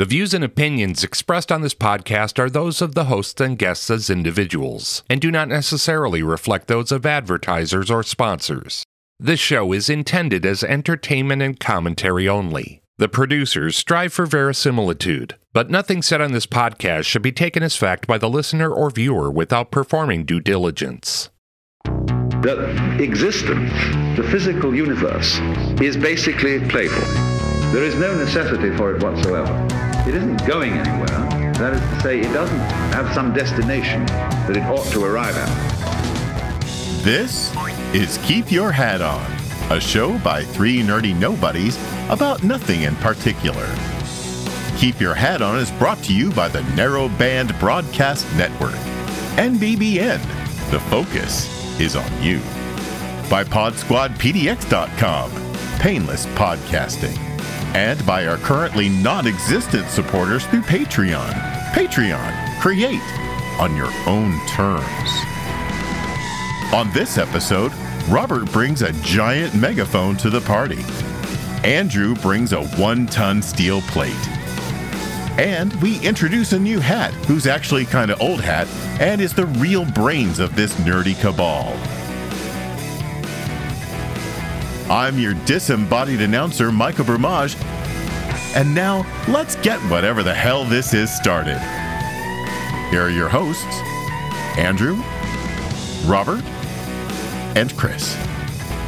[0.00, 3.90] The views and opinions expressed on this podcast are those of the hosts and guests
[3.90, 8.82] as individuals, and do not necessarily reflect those of advertisers or sponsors.
[9.18, 12.80] This show is intended as entertainment and commentary only.
[12.96, 17.76] The producers strive for verisimilitude, but nothing said on this podcast should be taken as
[17.76, 21.28] fact by the listener or viewer without performing due diligence.
[21.84, 23.70] that existence,
[24.16, 25.38] the physical universe,
[25.82, 27.39] is basically playful.
[27.72, 29.54] There is no necessity for it whatsoever.
[30.04, 31.52] It isn't going anywhere.
[31.52, 32.58] That is to say, it doesn't
[32.92, 35.48] have some destination that it ought to arrive at.
[37.04, 37.54] This
[37.94, 39.24] is Keep Your Hat On,
[39.70, 43.72] a show by three nerdy nobodies about nothing in particular.
[44.76, 48.74] Keep Your Hat On is brought to you by the Narrowband Broadcast Network,
[49.36, 50.20] NBBN.
[50.72, 52.40] The focus is on you.
[53.30, 55.30] By PodSquadPDX.com,
[55.78, 57.29] painless podcasting.
[57.74, 61.32] And by our currently non existent supporters through Patreon.
[61.72, 63.00] Patreon, create
[63.60, 65.10] on your own terms.
[66.72, 67.72] On this episode,
[68.08, 70.84] Robert brings a giant megaphone to the party.
[71.62, 74.28] Andrew brings a one ton steel plate.
[75.38, 78.66] And we introduce a new hat who's actually kind of old hat
[79.00, 81.76] and is the real brains of this nerdy cabal.
[84.90, 87.54] I'm your disembodied announcer, Michael Bromage,
[88.56, 91.58] and now let's get whatever the hell this is started.
[92.90, 93.64] Here are your hosts
[94.58, 95.00] Andrew,
[96.06, 96.42] Robert,
[97.56, 98.16] and Chris.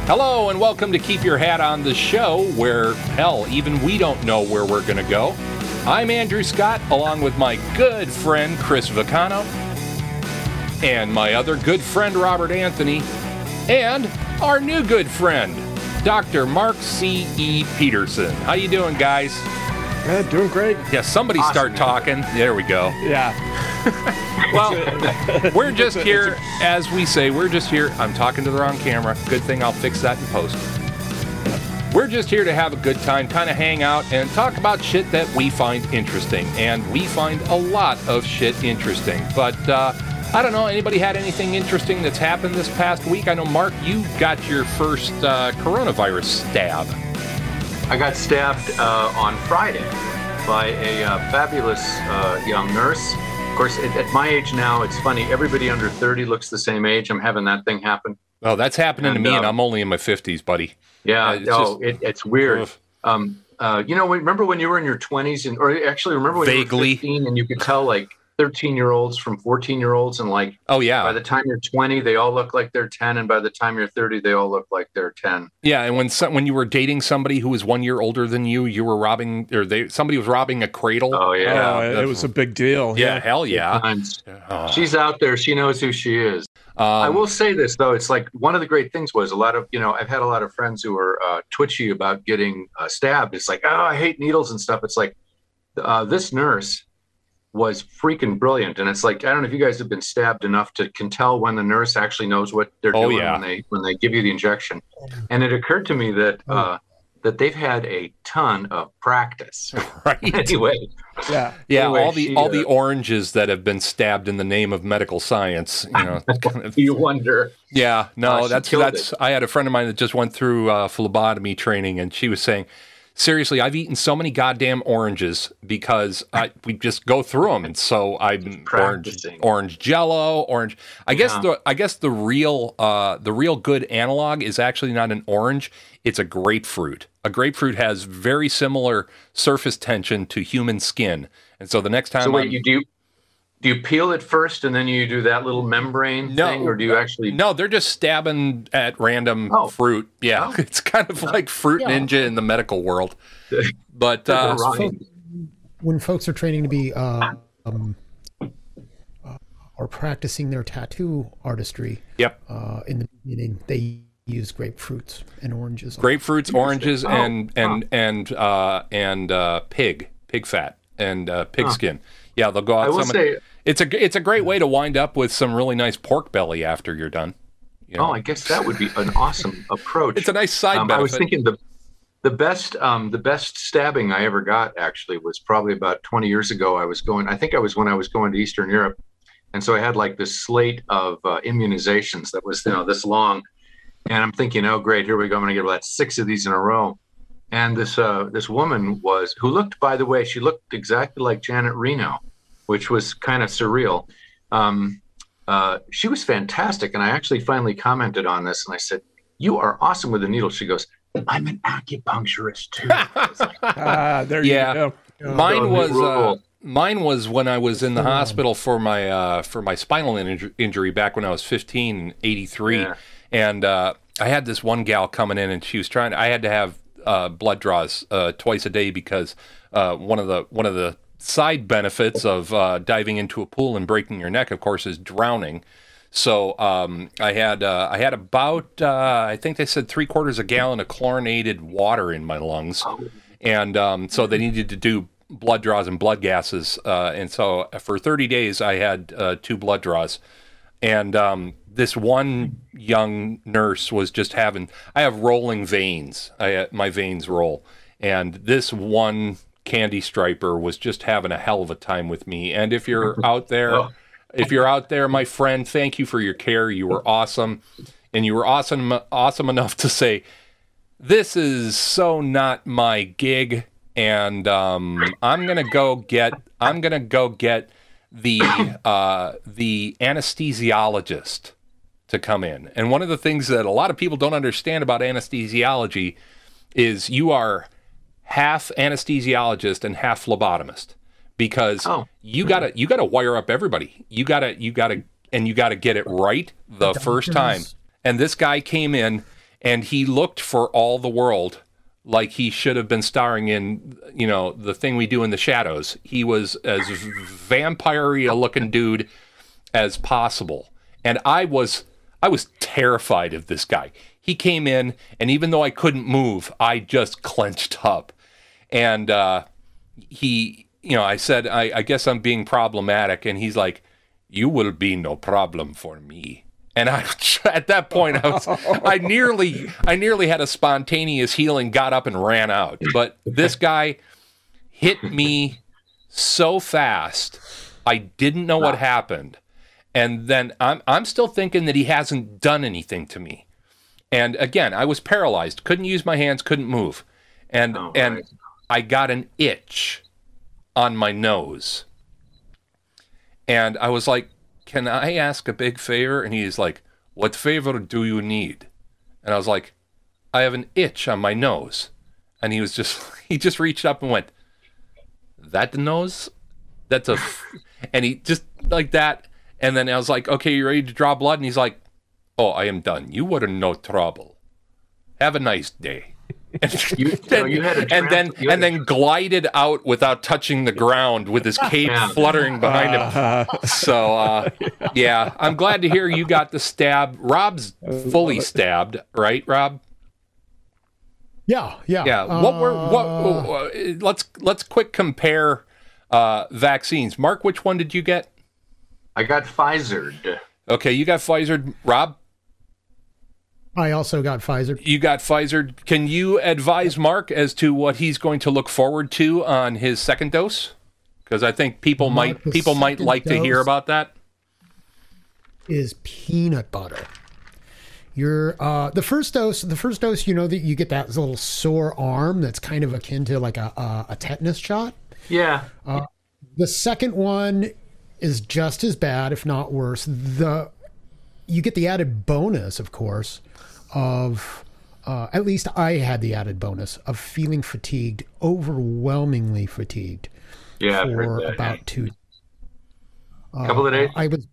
[0.05, 4.21] Hello, and welcome to Keep Your Hat on the show, where, hell, even we don't
[4.25, 5.33] know where we're going to go.
[5.85, 9.45] I'm Andrew Scott, along with my good friend Chris Vacano,
[10.83, 13.01] and my other good friend Robert Anthony,
[13.69, 15.55] and our new good friend,
[16.03, 16.45] Dr.
[16.45, 17.25] Mark C.
[17.37, 17.65] E.
[17.77, 18.31] Peterson.
[18.43, 19.33] How you doing, guys?
[20.05, 20.75] Yeah, doing great.
[20.91, 22.21] Yeah, somebody start talking.
[22.35, 22.89] There we go.
[23.03, 23.33] Yeah.
[24.53, 24.71] Well,
[25.55, 27.89] we're just here, as we say, we're just here.
[27.97, 29.17] I'm talking to the wrong camera.
[29.27, 30.55] Good thing I'll fix that in post.
[31.91, 34.83] We're just here to have a good time, kind of hang out and talk about
[34.83, 36.45] shit that we find interesting.
[36.55, 39.23] And we find a lot of shit interesting.
[39.35, 39.93] But uh,
[40.33, 43.27] I don't know, anybody had anything interesting that's happened this past week?
[43.27, 46.87] I know, Mark, you got your first uh, coronavirus stab.
[47.91, 49.83] I got stabbed uh, on Friday
[50.47, 53.13] by a uh, fabulous uh, young nurse.
[53.51, 55.21] Of course, at, at my age now, it's funny.
[55.31, 57.11] Everybody under 30 looks the same age.
[57.11, 58.17] I'm having that thing happen.
[58.41, 60.73] Oh, that's happening And, to me, and uh, I'm only in my 50s, buddy.
[61.03, 62.69] Yeah, Uh, it's no, just- it, it's weird.
[63.03, 66.39] Um, uh, you know, remember when you were in your 20s, and or actually remember
[66.39, 66.89] when Vaguely.
[66.89, 70.19] you were 15 and you could tell like 13 year olds from 14 year olds,
[70.19, 71.03] and like Oh, yeah.
[71.03, 73.77] by the time you're 20, they all look like they're 10, and by the time
[73.77, 75.49] you're 30, they all look like they're 10.
[75.61, 78.45] Yeah, and when some, when you were dating somebody who was one year older than
[78.45, 81.13] you, you were robbing, or they somebody was robbing a cradle.
[81.15, 81.75] Oh yeah.
[81.77, 82.97] Oh, it was a big deal.
[82.97, 83.79] Yeah, hell yeah.
[83.79, 84.23] Times.
[84.49, 84.71] Oh.
[84.71, 85.37] She's out there.
[85.37, 86.45] She knows who she is.
[86.75, 89.35] I Um, will say this though, it's like one of the great things was a
[89.35, 92.25] lot of you know I've had a lot of friends who are uh, twitchy about
[92.25, 93.35] getting uh, stabbed.
[93.35, 94.79] It's like oh I hate needles and stuff.
[94.83, 95.15] It's like
[95.77, 96.83] uh, this nurse
[97.53, 100.43] was freaking brilliant, and it's like I don't know if you guys have been stabbed
[100.43, 103.33] enough to can tell when the nurse actually knows what they're Oh, doing yeah.
[103.33, 104.81] when they when they give you the injection.
[105.29, 106.79] And it occurred to me that uh,
[107.21, 109.73] that they've had a ton of practice.
[110.05, 110.17] right.
[110.23, 110.75] anyway,
[111.29, 111.53] Yeah.
[111.69, 114.43] Yeah, Anyway, all the she, all the uh, oranges that have been stabbed in the
[114.43, 115.85] name of medical science.
[115.95, 117.51] You know, kind of- you wonder.
[117.71, 119.13] yeah, no, Uh, she that's killed that's.
[119.19, 122.27] I had a friend of mine that just went through uh, phlebotomy training, and she
[122.29, 122.65] was saying,
[123.15, 127.77] seriously, I've eaten so many goddamn oranges because I we just go through them, and
[127.77, 130.77] so I'm orange orange Jello, orange.
[131.07, 135.11] I guess the I guess the real uh, the real good analog is actually not
[135.11, 135.71] an orange;
[136.03, 137.07] it's a grapefruit.
[137.23, 141.27] A grapefruit has very similar surface tension to human skin,
[141.59, 142.81] and so the next time So I'm- you do
[143.63, 146.75] do you peel it first and then you do that little membrane No, thing, or
[146.75, 147.31] do you actually?
[147.31, 149.67] No, they're just stabbing at random Oh.
[149.69, 150.07] fruit.
[150.21, 150.55] Yeah, Oh.
[150.59, 151.89] it's kind of like fruit Yeah.
[151.99, 153.15] ninja in the medical world.
[153.95, 154.77] But uh, Right.
[154.77, 154.91] Fo-
[155.81, 157.33] when folks are training to be uh,
[157.65, 157.95] um,
[158.41, 159.37] uh,
[159.77, 165.97] or practicing their tattoo artistry yep, uh, in the beginning, they use grapefruits and oranges.
[165.97, 171.69] grapefruits, oranges, Oh, and and and uh, and uh, pig pig fat and uh, pig
[171.71, 171.99] skin.
[172.35, 172.85] Yeah, they'll go out.
[172.87, 175.53] I will some- say, it's a it's a great way to wind up with some
[175.53, 177.35] really nice pork belly after you're done.
[177.87, 178.07] You know?
[178.07, 180.17] oh, I guess that would be an awesome approach.
[180.17, 181.57] it's a nice side Um, I was thinking the
[182.23, 186.51] the best um, the best stabbing I ever got actually was probably about 20 years
[186.51, 186.77] ago.
[186.77, 187.27] I was going.
[187.27, 189.01] I think I was when I was going to Eastern Europe,
[189.53, 193.05] and so I had like this slate of uh, immunizations that was you know this
[193.05, 193.43] long,
[194.09, 195.35] and I'm thinking, oh great, here we go.
[195.35, 196.97] I'm going to get about six of these in a row.
[197.51, 201.41] and this uh, this woman was who looked, by the way, she looked exactly like
[201.41, 202.19] Janet Reno,
[202.67, 204.07] which was kind of surreal.
[204.51, 205.01] Um,
[205.47, 209.01] uh, she was fantastic, and I actually finally commented on this, and I said,
[209.39, 210.87] "You are awesome with the needle." She goes,
[211.27, 214.69] "I'm an acupuncturist too." Like, Ah, there Yeah.
[214.69, 215.33] you go.
[215.35, 219.61] Mine was uh, mine was when I was in the hospital for my uh, for
[219.61, 222.93] my spinal inju- injury back when I was 15, in 83, Yeah.
[223.31, 226.13] and uh, I had this one gal coming in and she was trying.
[226.13, 229.35] I had to have uh, blood draws uh, twice a day because
[229.73, 233.77] uh, one of the one of the side benefits of uh, diving into a pool
[233.77, 235.63] and breaking your neck, of course, is drowning.
[236.11, 240.37] So um, I had uh, I had about uh, I think they said three quarters
[240.37, 242.83] of a gallon of chlorinated water in my lungs,
[243.41, 246.77] and um, so they needed to do blood draws and blood gases.
[246.85, 250.19] Uh, and so for 30 days I had uh, two blood draws,
[250.83, 256.31] and um, this one young nurse was just having I have rolling veins.
[256.39, 257.65] I my veins roll,
[257.99, 262.53] and this one candy striper was just having a hell of a time with me.
[262.53, 263.75] And if you're out there.
[263.75, 263.89] Oh.
[264.33, 266.71] If you're out there, my friend, thank you for your care.
[266.71, 267.61] You were awesome,
[268.11, 270.23] and you were awesome, awesome enough to say,
[270.99, 276.33] "This is so not my gig," and um, I'm gonna go get.
[276.59, 277.69] I'm gonna go get
[278.11, 278.41] the
[278.83, 281.51] uh, the anesthesiologist
[282.07, 282.69] to come in.
[282.75, 286.15] And one of the things that a lot of people don't understand about anesthesiology
[286.75, 287.67] is you are
[288.23, 290.95] half anesthesiologist and half phlebotomist
[291.37, 292.07] because Oh.
[292.21, 294.05] you gotta you gotta wire up everybody.
[294.09, 297.61] You gotta you gotta and you gotta get it right the first time.
[298.03, 299.23] And this guy came in
[299.61, 301.59] and he looked for all the world
[302.05, 305.37] like he should have been starring in you know the thing we do in the
[305.37, 305.97] shadows.
[306.03, 309.09] He was as vampire a looking dude
[309.73, 310.69] as possible.
[311.03, 311.83] And I was
[312.21, 313.91] I was terrified of this guy.
[314.19, 318.12] He came in and even though I couldn't move, I just clenched up.
[318.73, 319.45] And uh,
[320.09, 323.23] he, you know, I said, I, I guess I'm being problematic.
[323.25, 323.83] And he's like,
[324.29, 326.43] You will be no problem for me.
[326.75, 327.05] And I,
[327.45, 328.47] at that point, I was,
[328.83, 332.81] I nearly, I nearly had a spontaneous healing, got up and ran out.
[332.91, 333.97] But this guy
[334.71, 335.59] hit me
[336.09, 337.39] so fast,
[337.85, 339.37] I didn't know what happened.
[339.95, 343.45] And then I'm, I'm still thinking that he hasn't done anything to me.
[344.11, 347.03] And again, I was paralyzed, couldn't use my hands, couldn't move.
[347.51, 348.25] And, Oh, and right.
[348.69, 350.03] I got an itch
[350.75, 351.85] on my nose.
[353.47, 354.29] And I was like,
[354.65, 356.23] Can I ask a big favor?
[356.23, 356.81] And he's like,
[357.13, 358.67] What favor do you need?
[359.23, 359.73] And I was like,
[360.33, 361.89] I have an itch on my nose.
[362.41, 364.31] And he was just, he just reached up and went,
[365.37, 366.29] That nose?
[366.89, 367.45] That's a, f-"
[367.93, 369.27] and he just like that.
[369.59, 371.39] And then I was like, Okay, you ready to draw blood?
[371.39, 371.79] And he's like,
[372.37, 373.11] Oh, I am done.
[373.11, 374.37] You were no trouble.
[375.19, 376.12] Have a nice day.
[376.97, 379.85] You, no, you had a and then trans- you had and a- then glided out
[379.85, 382.07] without touching the ground with his cape Yeah.
[382.09, 383.01] fluttering behind him.
[383.01, 384.49] Uh, So uh,
[384.93, 387.15] yeah, I'm glad to hear you got the stab.
[387.19, 387.73] Rob's
[388.11, 389.79] fully stabbed, right, Rob?
[391.45, 392.05] Yeah, yeah.
[392.05, 392.41] Yeah.
[392.41, 393.05] What were what?
[393.05, 393.69] Uh, uh,
[393.99, 395.65] let's let's quick compare
[396.11, 397.19] uh, vaccines.
[397.19, 398.29] Mark, which one did you get?
[399.15, 400.39] I got Pfizered.
[400.69, 401.73] Okay, you got Pfizer.
[401.83, 402.15] Rob,
[403.75, 404.79] I also got Pfizer.
[404.85, 405.75] you got Pfizer.
[405.85, 409.99] Can you advise Mark as to what he's going to look forward to on his
[409.99, 410.73] second dose?
[411.23, 414.13] Because I think people Mark, might people might like to hear about that.
[415.67, 417.07] is peanut butter.
[418.13, 421.35] Your uh, the first dose, the first dose, you know that you get that little
[421.35, 424.93] sore arm that's kind of akin to like a a, a tetanus shot.
[425.29, 425.63] Yeah.
[426.57, 427.71] The second one
[428.19, 430.05] is just as bad, if not worse.
[430.05, 430.69] The
[431.47, 433.41] you get the added bonus, of course,
[433.93, 434.63] of
[435.05, 440.29] uh, at least I had the added bonus of feeling fatigued, overwhelmingly fatigued
[440.79, 441.03] Yeah.
[441.03, 442.09] For about two
[443.53, 444.09] A couple of days.
[444.15, 444.47] I was,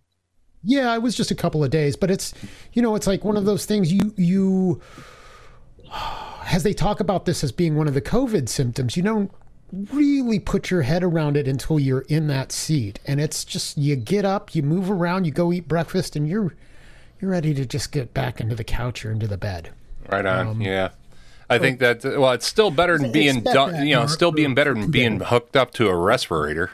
[0.63, 2.35] yeah, I was just a couple of days, but it's,
[2.73, 4.81] you know, it's like one of those things you, you,
[6.47, 9.31] as they talk about this as being one of the COVID symptoms, you don't
[9.93, 12.99] really put your head around it until you're in that seat.
[13.07, 16.55] And it's just, you get up, you move around, you go eat breakfast, and you're,
[17.21, 19.71] you're ready to just get back into the couch or into the bed.
[20.09, 20.47] Right on.
[20.47, 20.91] Um, yeah.
[21.49, 23.85] I think that well, it's still better than being done.
[23.85, 26.71] You know, still being better than being hooked up to a respirator.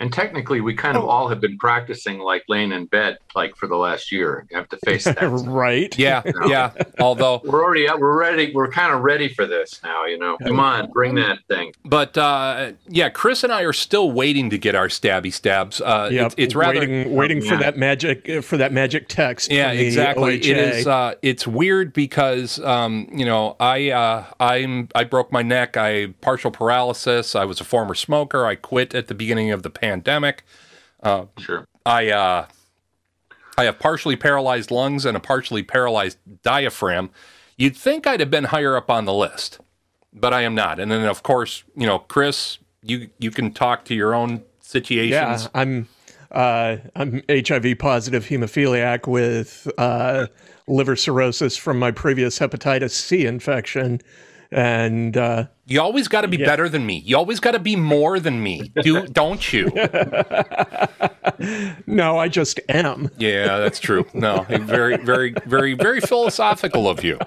[0.00, 1.08] And technically, we kind of Oh.
[1.08, 4.46] all have been practicing like laying in bed like for the last year.
[4.50, 5.20] You have to face that.
[5.46, 5.96] right.
[5.98, 6.70] Yeah, yeah.
[6.98, 7.86] Although, We're already.
[7.98, 8.52] We're ready.
[8.54, 10.04] We're kind of ready for this now.
[10.06, 11.72] You know, come on, bring that thing.
[11.84, 15.80] but uh, yeah, Chris and I are still waiting to get our stabby stabs.
[15.80, 16.26] Uh, Yep.
[16.26, 17.60] it's, it's rather waiting, waiting for Yeah.
[17.60, 19.50] that magic uh, for that magic text.
[19.50, 20.36] Yeah, exactly.
[20.36, 20.70] It OHA.
[20.80, 20.86] is.
[20.86, 25.76] Uh, it's weird because um, you know I uh, I'm I broke my neck.
[25.76, 27.34] I partial paralysis.
[27.34, 28.46] I was a former smoker.
[28.46, 30.44] I quit at the beginning of the pandemic.
[31.38, 31.66] Sure.
[31.86, 32.46] I uh,
[33.56, 37.10] I have partially paralyzed lungs and a partially paralyzed diaphragm.
[37.56, 39.60] You'd think I'd have been higher up on the list,
[40.12, 40.80] but I am not.
[40.80, 45.44] And then of course, you know, Chris, you you can talk to your own situations.
[45.44, 45.88] Yeah, I'm
[46.30, 50.26] uh, I'm HIV positive hemophiliac with uh,
[50.66, 54.00] liver cirrhosis from my previous hepatitis C infection,
[54.54, 57.02] and uh, You always got to be better than me.
[57.04, 58.70] You always got to be more than me.
[58.82, 59.66] Do don't you?
[61.86, 63.10] no, I just am.
[63.18, 64.06] Yeah, that's true.
[64.14, 67.18] No, very, very, very, very philosophical of you.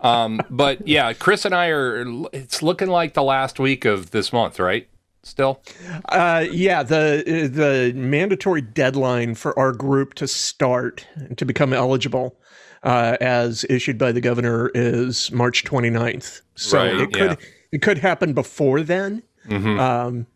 [0.00, 2.04] Um, but yeah, Chris and I are.
[2.32, 4.88] It's looking like the last week of this month, right?
[5.22, 5.60] Still,
[6.06, 12.38] Uh, yeah, the the mandatory deadline for our group to start to become eligible,
[12.82, 16.40] uh, as issued by the governor, is March 29th.
[16.54, 17.46] So Right, it could yeah.
[17.72, 20.26] it could happen before then, um,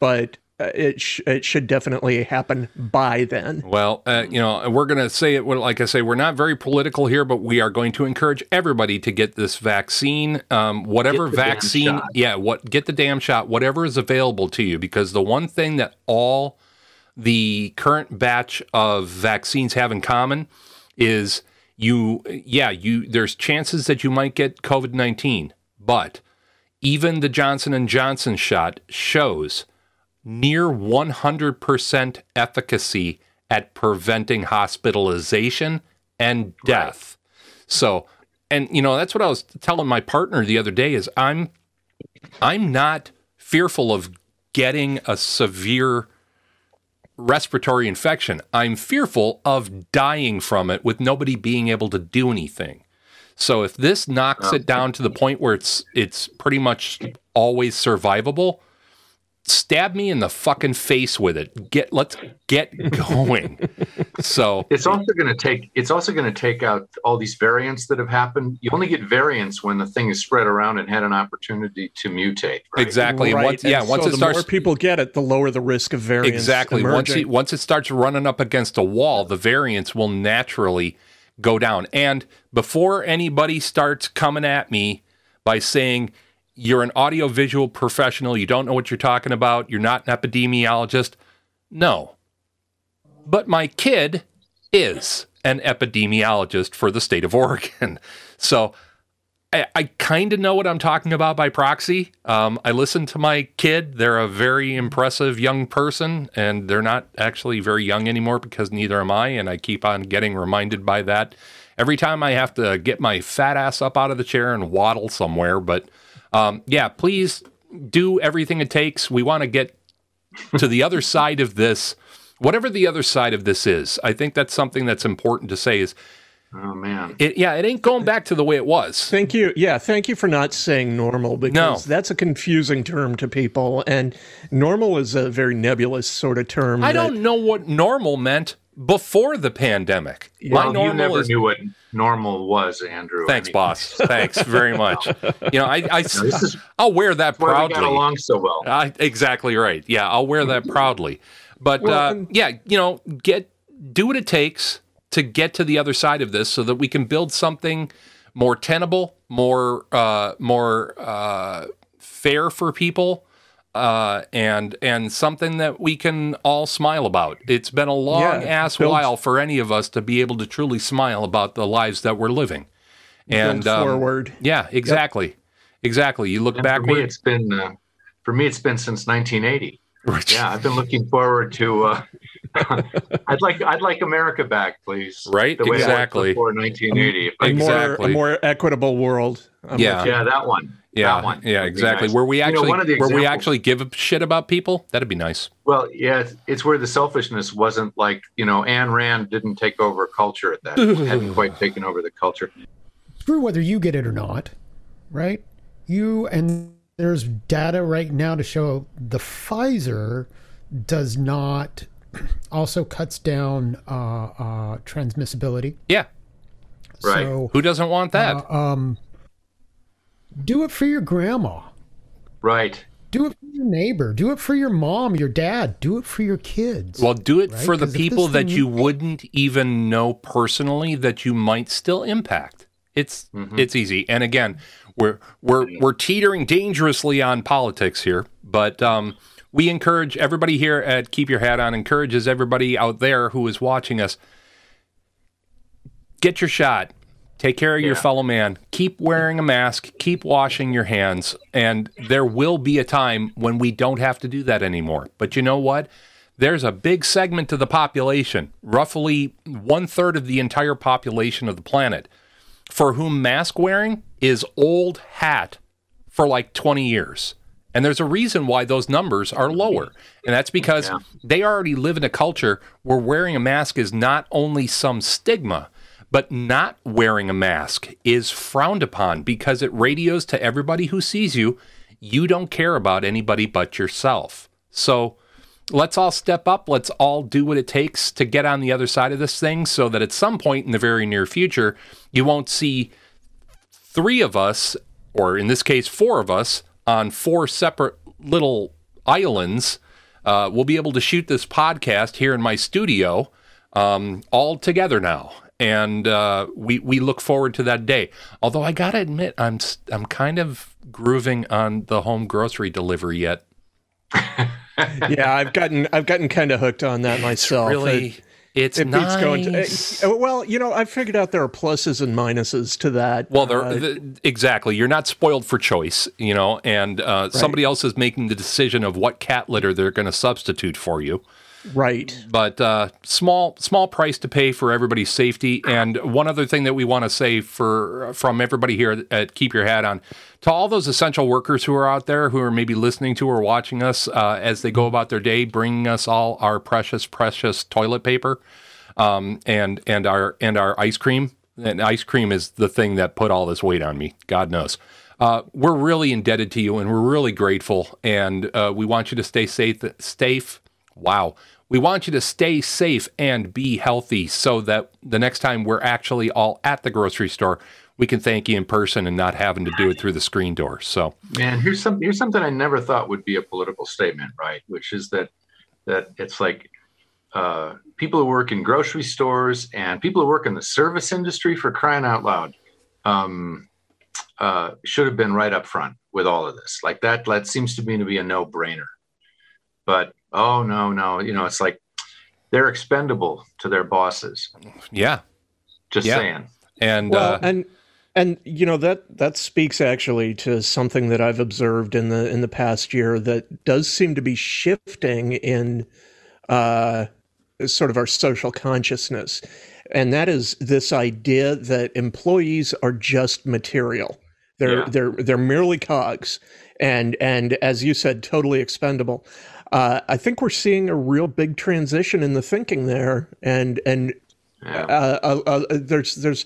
[0.00, 3.62] but uh, it sh- it should definitely happen by then.
[3.64, 5.44] well, uh, you know, we're going to say it.
[5.44, 8.98] Like I say, we're not very political here, but we are going to encourage everybody
[9.00, 12.00] to get this vaccine, um, whatever Get the damn vaccine.
[12.14, 15.76] Yeah, what get the damn shot, whatever is available to you, because the one thing
[15.76, 16.58] that all
[17.16, 20.48] the current batch of vaccines have in common
[20.96, 21.42] is
[21.76, 26.20] you yeah you there's chances that you might get covid-19 but
[26.80, 29.64] even the johnson and johnson shot shows
[30.24, 35.80] near 100% efficacy at preventing hospitalization
[36.18, 37.18] and death.
[37.66, 38.06] So
[38.52, 41.48] and you know that's what i was telling my partner the other day is i'm
[42.42, 44.10] i'm not fearful of
[44.52, 46.06] getting a severe
[47.16, 48.40] respiratory infection.
[48.52, 52.84] I'm fearful of dying from it with nobody being able to do anything.
[53.34, 54.56] So if this knocks oh.
[54.56, 57.00] it down to the point where it's it's pretty much
[57.34, 58.60] always survivable,
[59.44, 61.70] stab me in the fucking face with it.
[61.70, 63.58] Get let's get going.
[64.20, 65.70] so It's also going to take.
[65.74, 68.58] It's also going to take out all these variants that have happened.
[68.60, 72.08] You only get variants when the thing is spread around and had an opportunity to
[72.08, 72.60] mutate.
[72.76, 72.86] Right?
[72.86, 73.30] exactly.
[73.30, 75.22] And Right, once, yeah, and once so it the starts more people get it, the
[75.22, 76.36] lower the risk of variants.
[76.36, 76.82] Exactly.
[76.82, 80.96] Once it, once it starts running up against a wall, the variants will naturally
[81.40, 81.86] go down.
[81.92, 85.02] And before anybody starts coming at me
[85.44, 86.12] by saying
[86.54, 91.14] you're an audiovisual professional, you don't know what you're talking about, you're not an epidemiologist,
[91.70, 92.16] no.
[93.26, 94.24] But my kid
[94.72, 97.98] is an epidemiologist for the state of Oregon.
[98.36, 98.74] So
[99.52, 102.12] I, I kind of know what I'm talking about by proxy.
[102.24, 103.98] Um, I listen to my kid.
[103.98, 109.00] They're a very impressive young person, and they're not actually very young anymore because neither
[109.00, 109.28] am I.
[109.28, 111.34] And I keep on getting reminded by that
[111.76, 114.70] every time I have to get my fat ass up out of the chair and
[114.70, 115.60] waddle somewhere.
[115.60, 115.88] But
[116.32, 117.42] um, yeah, please
[117.90, 119.10] do everything it takes.
[119.10, 119.76] We want to get
[120.58, 121.94] to the other side of this,
[122.38, 123.98] whatever the other side of this is.
[124.04, 125.94] I think that's something that's important to say is
[126.54, 127.16] Oh man.
[127.18, 129.08] it, yeah, it ain't going back to the way it was.
[129.08, 129.54] Thank you.
[129.56, 131.94] Yeah, thank you for not saying normal because No.
[131.94, 134.14] that's a confusing term to people, and
[134.50, 136.84] normal is a very nebulous sort of term.
[136.84, 140.30] I that- don't know what normal meant before the pandemic.
[140.42, 141.56] My Well, you normal never is knew what
[141.92, 143.26] normal was, Andrew.
[143.26, 143.92] thanks, I mean, boss.
[143.92, 145.08] Thanks very much.
[145.52, 148.62] You know, I, I this is will wear that Why we got along so well.
[148.64, 149.84] Uh, exactly right.
[149.86, 151.20] Yeah, I'll wear that proudly.
[151.60, 153.50] But uh, yeah, you know, get
[153.92, 154.80] do what it takes
[155.10, 157.90] to get to the other side of this, so that we can build something
[158.34, 161.66] more tenable, more uh, more uh,
[161.98, 163.26] fair for people,
[163.74, 167.38] uh, and and something that we can all smile about.
[167.48, 170.36] It's been a long Yeah, ass build- while for any of us to be able
[170.38, 172.66] to truly smile about the lives that we're living.
[173.28, 174.32] And um, forward.
[174.40, 175.36] yeah, exactly,
[175.82, 176.30] exactly.
[176.30, 177.70] You look And for me, it's been uh,
[178.24, 179.80] for me, it's been since 1980.
[180.04, 180.32] Right.
[180.32, 181.84] Yeah, I've been looking forward to.
[181.84, 182.02] Uh,
[183.28, 185.26] I'd like I'd like America back, please.
[185.30, 186.30] Right, The way exactly.
[186.32, 187.26] Before 1980.
[187.28, 188.10] If I- A more, Exactly.
[188.10, 189.48] a more equitable world.
[189.68, 190.04] I'm Yeah.
[190.04, 190.76] yeah, that one.
[190.94, 191.40] Yeah, that one.
[191.42, 192.08] yeah, exactly.
[192.08, 192.14] nice.
[192.14, 194.46] Where we You know, actually, one of the where we actually give a shit about
[194.48, 195.48] people, that'd be nice.
[195.64, 199.80] Well, yeah, it's, it's where the selfishness wasn't like you know Ayn Rand didn't take
[199.80, 200.78] over culture at that.
[201.08, 202.50] hadn't quite taken over the culture.
[203.18, 204.50] screw whether you get it or not,
[205.10, 205.42] right?
[205.86, 210.26] You and there's data right now to show the Pfizer
[210.86, 211.84] does not
[212.52, 215.74] also cuts down uh, uh, transmissibility.
[215.88, 216.06] Yeah.
[217.04, 217.24] Right.
[217.26, 218.48] So Who doesn't want that?
[218.50, 218.98] Um,
[220.44, 221.62] do it for your grandma.
[222.40, 222.84] Right.
[223.10, 224.14] Do it for your neighbor.
[224.14, 225.78] Do it for your mom, your dad.
[225.80, 227.00] Do it for your kids.
[227.02, 227.60] well, do it right?
[227.64, 232.66] for the people that thing- you wouldn't even know personally that you might still impact.
[232.94, 233.58] It's Mm-hmm.
[233.58, 234.08] it's easy.
[234.08, 234.58] And again,
[234.96, 239.16] we're we're we're teetering dangerously on politics here, but um,
[239.52, 243.60] we encourage everybody here at Keep Your Hat On encourages everybody out there who is
[243.60, 244.16] watching us
[246.20, 246.92] get your shot.
[247.36, 248.56] Take care of your fellow man.
[248.70, 249.90] Keep wearing a mask.
[249.98, 251.34] Keep washing your hands.
[251.52, 255.08] And there will be a time when we don't have to do that anymore.
[255.18, 255.88] But you know what?
[256.38, 261.56] There's a big segment of the population, roughly one third of the entire population of
[261.56, 262.08] the planet,
[262.70, 265.58] for whom mask wearing is old hat
[266.08, 267.34] for like 20 years.
[267.74, 269.92] And there's a reason why those numbers are lower.
[270.26, 270.90] And that's because
[271.24, 275.70] they already live in a culture where wearing a mask is not only some stigma,
[276.10, 281.34] but not wearing a mask is frowned upon because it radios to everybody who sees
[281.34, 281.58] you,
[282.00, 284.50] you don't care about anybody but yourself.
[284.70, 285.16] So
[285.70, 286.68] let's all step up.
[286.68, 289.64] Let's all do what it takes to get on the other side of this thing
[289.64, 291.76] so that at some point in the very near future,
[292.10, 292.90] you won't see
[293.70, 294.76] three of us,
[295.14, 298.74] or in this case, four of us, on four separate little
[299.06, 299.78] islands.
[300.24, 303.30] Uh, we'll be able to shoot this podcast here in my studio
[303.72, 305.32] um, all together now.
[305.58, 308.10] And uh, we we look forward to that day.
[308.42, 309.58] Although I gotta admit, I'm
[309.92, 313.44] I'm kind of grooving on the home grocery delivery yet.
[314.14, 317.68] yeah, I've gotten I've gotten kind of hooked on that myself.
[317.70, 318.20] Really, It-
[318.54, 320.00] it's it beats going nice.
[320.00, 320.10] to.
[320.12, 323.30] uh, well, you know, I figured out there are pluses and minuses to that.
[323.30, 324.76] Well, there Uh, th- exactly.
[324.76, 328.84] You're not spoiled for choice, you know, and uh, somebody else is making the decision
[328.84, 331.22] of what cat litter they're going to substitute for you.
[331.74, 332.24] Right.
[332.28, 335.62] But uh, small small price to pay for everybody's safety.
[335.66, 339.54] And one other thing that we want to say for from everybody here at Keep
[339.54, 340.00] Your Hat On
[340.42, 343.40] to all those essential workers who are out there who are maybe listening to or
[343.40, 347.64] watching us uh, as they go about their day, bringing us all our precious precious
[347.64, 348.40] toilet paper
[348.96, 351.32] um, and and our and our ice cream.
[351.62, 354.14] And ice cream is the thing that put all this weight on me.
[354.26, 354.78] God knows.
[355.20, 357.98] Uh, we're really indebted to you, and we're really grateful.
[358.02, 359.84] And uh, we want you to stay safe.
[359.98, 360.60] Safe.
[360.96, 361.36] Wow.
[361.72, 365.80] We want you to stay safe and be healthy, so that the next time we're
[365.80, 367.60] actually all at the grocery store,
[367.96, 370.54] we can thank you in person and not having to do it through the screen
[370.54, 370.82] door.
[370.82, 374.60] So Man, here's some here's something I never thought would be a political statement, right?
[374.66, 375.30] Which is that
[375.86, 376.68] that it's like
[377.32, 381.56] uh, people who work in grocery stores and people who work in the service industry
[381.56, 382.54] for crying out loud
[383.06, 383.66] um,
[384.38, 386.80] uh, should have been right up front with all of this.
[386.84, 388.84] Like that, that seems to me to be a no brainer.
[389.86, 391.80] But oh no, no, you know, it's like
[392.50, 394.50] they're expendable to their bosses.
[394.90, 395.20] yeah,
[395.90, 396.16] Just Yeah.
[396.18, 396.46] saying.
[396.80, 397.64] and Well, uh, and
[398.14, 402.40] and you know that that speaks actually to something that I've observed in the in
[402.42, 405.86] the past year that does seem to be shifting in
[406.48, 407.06] uh,
[407.66, 409.40] sort of our social consciousness,
[409.92, 414.18] and that is this idea that employees are just material.
[414.62, 414.84] They're Yeah.
[414.88, 416.38] they're they're merely cogs,
[416.78, 419.26] and and as you said, totally expendable.
[419.72, 424.14] Uh, I think we're seeing a real big transition in the thinking there, and and
[424.64, 424.84] Yeah.
[424.84, 426.44] uh, uh, uh, there's there's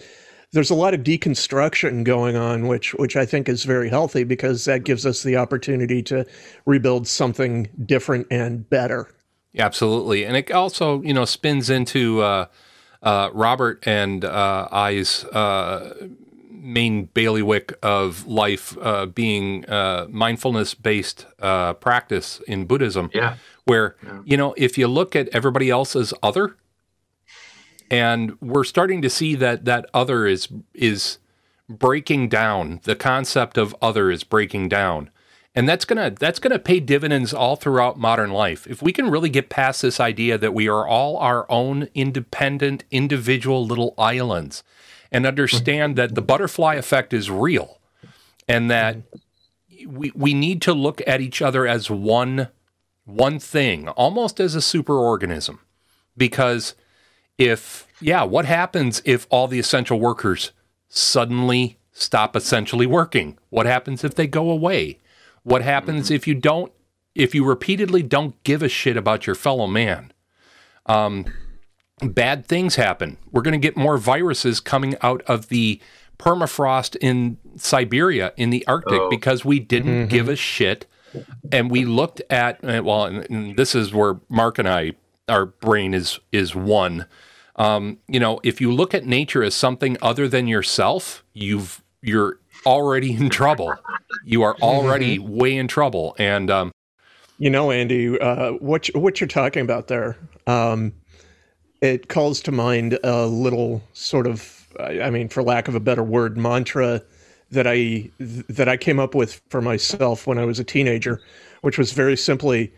[0.53, 4.65] there's a lot of deconstruction going on, which which I think is very healthy because
[4.65, 6.25] that gives us the opportunity to
[6.65, 9.09] rebuild something different and better.
[9.59, 12.47] Absolutely, and it also you know spins into uh,
[13.03, 16.09] uh, Robert and uh, I's uh,
[16.57, 23.11] main bailiwick of life uh, being uh, mindfulness based uh, practice in Buddhism.
[23.15, 23.37] Yeah.
[23.65, 26.57] where you know if you look at everybody else as other,
[27.91, 31.19] and we're starting to see that that other is is
[31.69, 32.81] breaking down.
[32.85, 35.11] The concept of other is breaking down.
[35.55, 38.67] And that's gonna that's gonna pay dividends all throughout modern life.
[38.67, 42.85] If we can really get past this idea that we are all our own independent,
[42.91, 44.63] individual little islands,
[45.11, 47.81] and understand that the butterfly effect is real,
[48.49, 48.99] and that
[49.87, 52.49] we we need to look at each other as one
[53.05, 55.59] one thing, almost as a superorganism,
[56.17, 56.75] because
[57.39, 60.53] if yeah, what happens if all the essential workers
[60.89, 63.39] suddenly stop essentially working?
[63.49, 64.99] What happens if they go away?
[65.43, 66.73] What happens if you don't
[67.15, 70.13] if you repeatedly don't give a shit about your fellow man?
[70.87, 71.27] Um,
[72.07, 73.17] bad things happen.
[73.33, 75.81] We're going to get more viruses coming out of the
[76.19, 79.11] permafrost in Siberia in the Arctic Oh.
[79.11, 80.87] because we didn't give a shit
[81.53, 84.93] and we looked at uh, well, and, and this is where Mark and I,
[85.29, 87.07] our brain is is one.
[87.57, 92.39] Um, you know, if you look at nature as something other than yourself, you've you're
[92.67, 93.75] already in trouble.
[94.25, 96.73] You are already way in trouble, and um,
[97.39, 100.93] You know, Andy, uh, what you- what you're talking about there, um,
[101.81, 105.81] it calls to mind a little sort of, I I mean, for lack of a
[105.81, 107.03] better word, mantra
[107.51, 111.21] that I that I came up with for myself when I was a teenager,
[111.63, 112.73] which was very simply,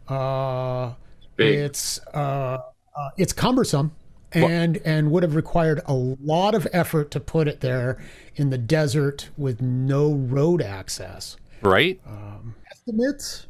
[0.08, 0.94] Uh,
[1.36, 1.60] Big.
[1.60, 2.58] it's uh,
[2.96, 3.94] uh, it's cumbersome
[4.34, 8.02] and and would have required a lot of effort to put it there
[8.36, 11.38] in the desert with no road access.
[11.62, 12.00] Right?
[12.72, 13.48] Estimates,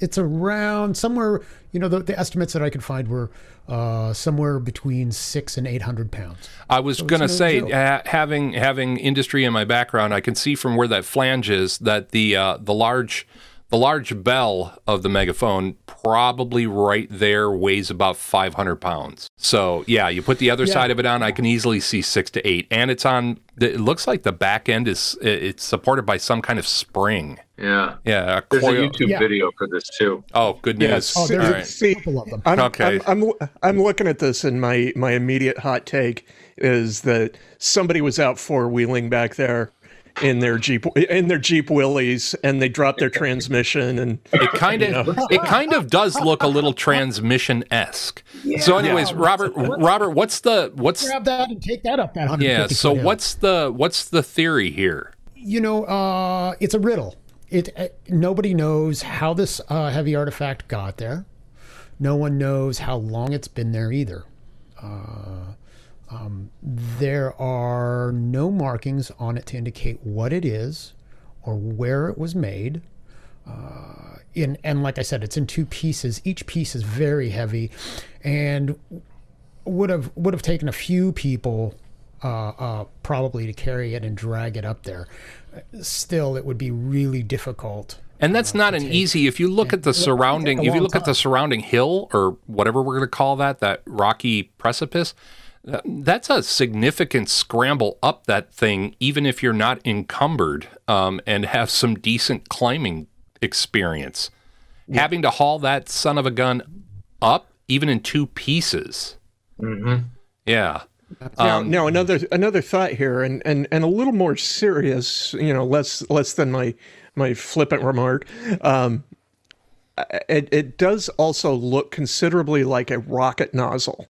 [0.00, 1.42] it's around somewhere.
[1.72, 3.30] You know, the, the estimates that I could find were
[3.68, 6.48] uh, somewhere between six and eight hundred pounds.
[6.70, 7.72] I was gonna say, joke.
[7.72, 11.78] uh, having having industry in my background, I can see from where that flange is
[11.78, 13.26] that the uh, the large
[13.70, 19.28] the large bell of the megaphone probably right there weighs about 500 pounds.
[19.36, 20.72] So yeah, you put the other Yeah.
[20.72, 23.40] side of it on, I can easily see six to eight, and it's on.
[23.60, 27.38] It looks like the back end is it's supported by some kind of spring.
[27.58, 27.96] Yeah.
[28.04, 28.66] Yeah, a There's a.
[28.68, 29.18] YouTube Yeah.
[29.18, 30.22] video for this too.
[30.32, 31.12] Oh, good news.
[31.16, 31.66] Oh, there's All a right.
[31.66, 32.42] See, couple of them.
[32.46, 33.00] I'm, Okay.
[33.06, 36.26] I'm, I'm, I'm looking at this, and my, my immediate hot take
[36.56, 39.72] is that somebody was out four wheeling back there
[40.22, 44.82] in their Jeep in their Jeep Willys, and they drop their transmission, and It kind
[44.82, 48.22] of it kind of does look a little transmission esque.
[48.60, 52.44] So, anyways, Robert, Robert, what's the what's Grab that and take that up that 150
[52.46, 52.66] yeah?
[52.68, 55.12] So foot what's the what's the theory here?
[55.40, 57.14] you know, uh, it's a riddle.
[57.48, 61.24] It uh, nobody knows how this uh, heavy artifact got there.
[61.98, 64.24] No one knows how long it's been there either.
[64.80, 65.54] Uh,
[66.10, 70.94] um, there are no markings on it to indicate what it is
[71.42, 72.82] or where it was made.
[73.46, 76.20] Uh, in and like I said, it's in two pieces.
[76.24, 77.70] Each piece is very heavy,
[78.22, 78.78] and
[79.64, 81.74] would have would have taken a few people
[82.22, 85.06] uh, uh, probably to carry it and drag it up there.
[85.80, 87.98] Still, it would be really difficult.
[88.20, 89.28] And that's not an easy.
[89.28, 92.82] If you look at the surrounding, if you look at the surrounding hill or whatever
[92.82, 95.14] we're going to call that, that rocky precipice, uh,
[95.84, 101.70] that's a significant scramble up that thing, even if you're not encumbered um, and have
[101.70, 103.06] some decent climbing
[103.42, 104.30] experience.
[104.92, 106.84] Having to haul that son of a gun
[107.20, 109.16] up, even in two pieces.
[109.60, 110.04] Mm-hmm.
[110.46, 110.82] Yeah.
[111.38, 115.52] Now, Um, now another another thought here, and, and, and a little more serious, you
[115.52, 116.74] know, less less than my
[117.16, 118.26] my flippant remark.
[118.62, 119.04] Um,
[120.28, 124.06] it it does also look considerably like a rocket nozzle.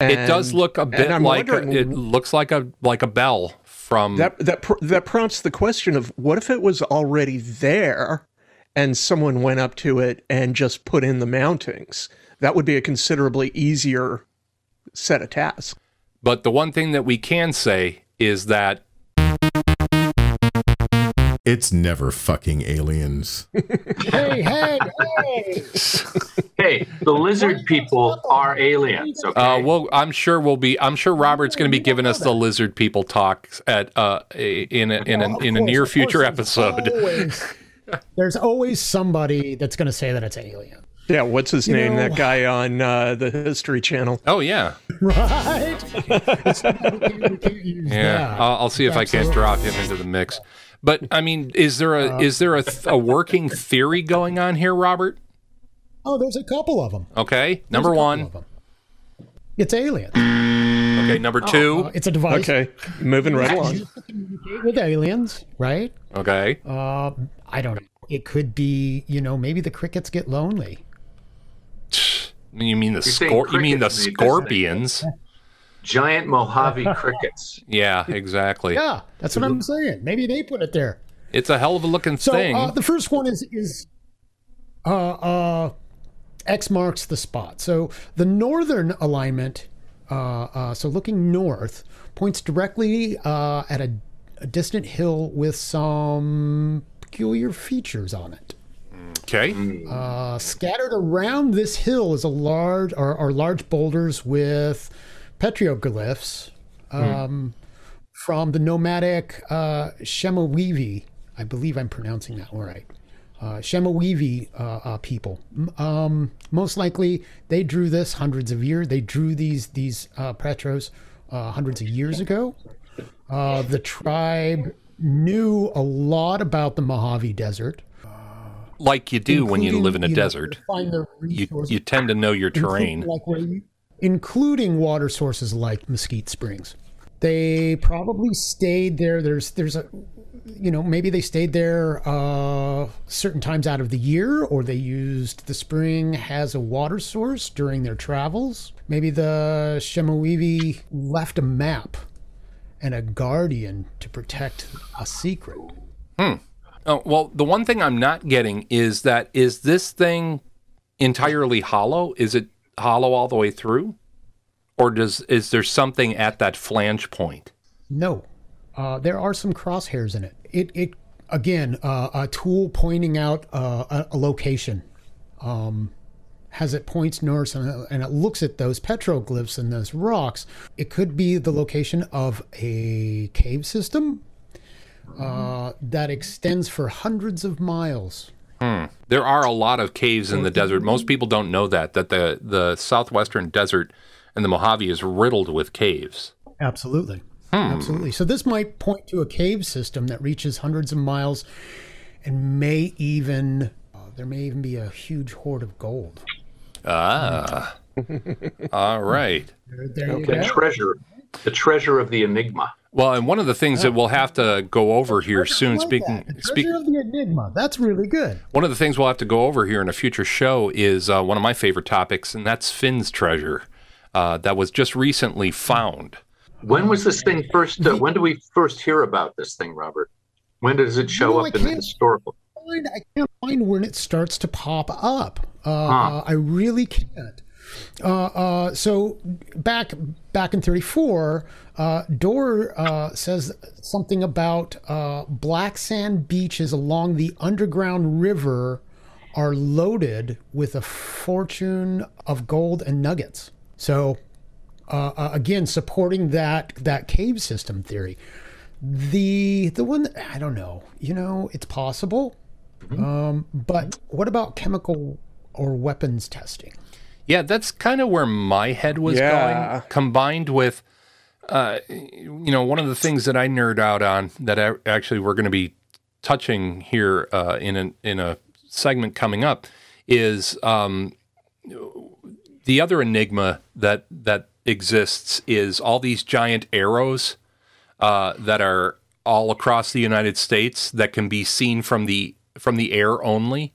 [0.00, 4.16] It does look a bit like a, it looks like a like a bell from
[4.16, 8.28] that that pr- that prompts the question of what if it was already there,
[8.76, 12.08] and someone went up to it and just put in the mountings.
[12.40, 14.24] That would be a considerably easier
[14.92, 15.74] set of tasks.
[16.22, 18.84] But the one thing that we can say is that
[21.48, 23.46] It's never fucking aliens.
[24.08, 24.78] Hey, hey,
[25.18, 25.62] hey!
[26.58, 29.22] Hey, the lizard people are aliens.
[29.24, 29.40] Okay.
[29.40, 30.78] uh, well, I'm sure we'll be.
[30.80, 34.90] I'm sure Robert's going to be giving us the lizard people talk at uh, in
[34.90, 36.88] a, in a, Of in a course, near of course, future there's episode.
[36.88, 37.54] always-
[38.16, 41.96] there's always somebody that's going to say that it's alien, Yeah, what's his name?
[41.96, 44.20] know- that guy on uh, the History Channel.
[44.26, 45.82] Oh yeah, right?
[45.94, 48.12] We can't- we can't use yeah.
[48.18, 48.40] that.
[48.40, 50.38] I'll, I'll see if I can't drop him into the mix.
[50.82, 54.56] But I mean, is there a is there a, th- a working theory going on
[54.56, 55.18] here, Robert?
[56.04, 57.06] Oh, there's a couple of them.
[57.16, 58.30] Okay, number one.
[59.56, 60.12] It's aliens.
[60.14, 61.86] Okay, number two.
[61.86, 63.72] Uh, it's a device Okay, moving right along.
[63.78, 65.92] used to communicate with aliens, right?
[66.14, 67.10] Okay, Uh,
[67.48, 67.80] I don't know.
[68.08, 70.78] It could be, you know, maybe the crickets get lonely.
[72.52, 75.04] you mean the saying scor- You mean the crickets, Nate, scorpions?
[75.88, 77.62] Giant Mojave crickets.
[77.66, 78.74] Yeah, exactly.
[78.74, 80.04] Yeah, that's what I'm saying.
[80.04, 81.00] Maybe they put it there.
[81.32, 82.54] It's a hell of a looking So thing.
[82.54, 83.86] uh, the first one is is
[84.86, 85.72] uh, uh,
[86.46, 87.60] X marks the spot.
[87.60, 89.68] So the northern alignment,
[90.10, 93.92] uh, uh, so looking north, points directly uh, at a,
[94.38, 98.54] a distant hill with some peculiar features on it.
[99.22, 99.54] okay.
[99.88, 104.90] Uh, scattered around this hill is a large are, are large boulders with
[105.38, 106.50] petroglyphs
[106.90, 107.54] um,
[108.12, 111.04] from the nomadic uh, Chemehuevi.
[111.36, 112.84] I believe I'm pronouncing that all right.
[113.40, 113.60] Uh,
[114.58, 115.38] uh, uh, people.
[115.78, 118.88] Um, most likely, they drew this hundreds of years.
[118.88, 120.90] They drew these these uh, petros
[121.30, 122.56] uh, hundreds of years ago.
[123.30, 127.82] Uh, the tribe knew a lot about the Mojave Desert.
[128.80, 130.58] Like you do when you live in a desert.
[131.22, 133.00] You, you tend to know your terrain.
[133.02, 133.62] like where you-
[133.98, 136.74] including water sources like Mesquite Springs.
[137.20, 139.20] They probably stayed there.
[139.22, 139.86] There's there's a
[140.56, 144.74] you know, maybe they stayed there uh, certain times out of the year, or they
[144.74, 148.72] used the spring as a water source during their travels.
[148.88, 151.96] Maybe the Chemehuevi left a map
[152.80, 155.58] and a guardian to protect a secret.
[156.18, 156.34] Hmm.
[156.86, 160.40] Oh, well, the one thing I'm not getting is that is this thing
[160.98, 162.14] entirely hollow?
[162.16, 162.48] Is it
[162.80, 163.96] hollow all the way through,
[164.76, 167.52] or does is there something at that flange point?
[167.90, 168.24] No,
[168.76, 170.36] uh, there are some crosshairs in it.
[170.50, 170.94] It, it
[171.28, 174.82] again, uh, a tool pointing out uh, a, a location.
[175.40, 175.90] Um,
[176.60, 180.90] as it points north and, and it looks at those petroglyphs and those rocks, it
[180.90, 184.22] could be the location of a cave system
[185.18, 188.30] uh, that extends for hundreds of miles.
[188.60, 190.82] There are a lot of caves in the desert.
[190.82, 193.92] Most people don't know that that the the southwestern desert
[194.34, 196.32] and the Mojave is riddled with caves.
[196.60, 197.22] Absolutely.
[197.52, 198.12] Absolutely.
[198.12, 201.44] So this might point to a cave system that reaches hundreds of miles
[202.24, 206.22] and may even uh, there may even be a huge hoard of gold.
[206.84, 207.76] Ah.
[208.72, 209.50] All right.
[209.66, 210.96] There, there you The treasure,
[211.44, 212.72] the treasure of the enigma.
[212.98, 215.86] Well, and one of the things that we'll have to go over here soon, like
[215.86, 216.34] speaking that.
[216.36, 217.52] The speak, treasure of the enigma.
[217.54, 218.40] That's really good.
[218.50, 221.08] one of the things we'll have to go over here in a future show is
[221.08, 223.62] uh, one of my favorite topics, and that's Fenn's treasure
[224.14, 226.18] uh, that was just recently found.
[226.62, 227.86] When was this thing first?
[227.86, 230.10] Uh, when do we first hear about this thing, Robert?
[230.58, 231.76] When does it show No, I up in the can't.
[231.76, 232.34] historical?
[232.66, 235.46] Find- I can't find when it starts to pop up.
[235.64, 236.22] Uh, Huh.
[236.26, 237.42] I really can't.
[238.02, 239.18] Uh, uh, so
[239.56, 239.92] back
[240.32, 241.44] back in '34,
[241.76, 248.80] uh, Dorr uh, says something about uh, black sand beaches along the underground river
[249.34, 253.50] are loaded with a fortune of gold and nuggets.
[253.76, 254.18] So
[254.90, 258.16] uh, uh, again, supporting that that cave system theory.
[258.80, 262.36] The the one that, I don't know, you know, it's possible.
[262.92, 265.18] Um, but what about chemical
[265.52, 266.72] or weapons testing?
[267.28, 269.30] Yeah, that's kind of where my head was Yeah.
[269.30, 270.82] going, combined with,
[271.50, 275.20] uh, you know, one of the things that I nerd out on that I, actually
[275.20, 275.74] we're going to be
[276.22, 279.66] touching here uh, in a in a segment coming up
[280.06, 281.12] is um,
[282.64, 287.36] the other enigma that that exists is all these giant arrows
[288.00, 292.76] uh, that are all across the United States that can be seen from the from
[292.76, 293.74] the air only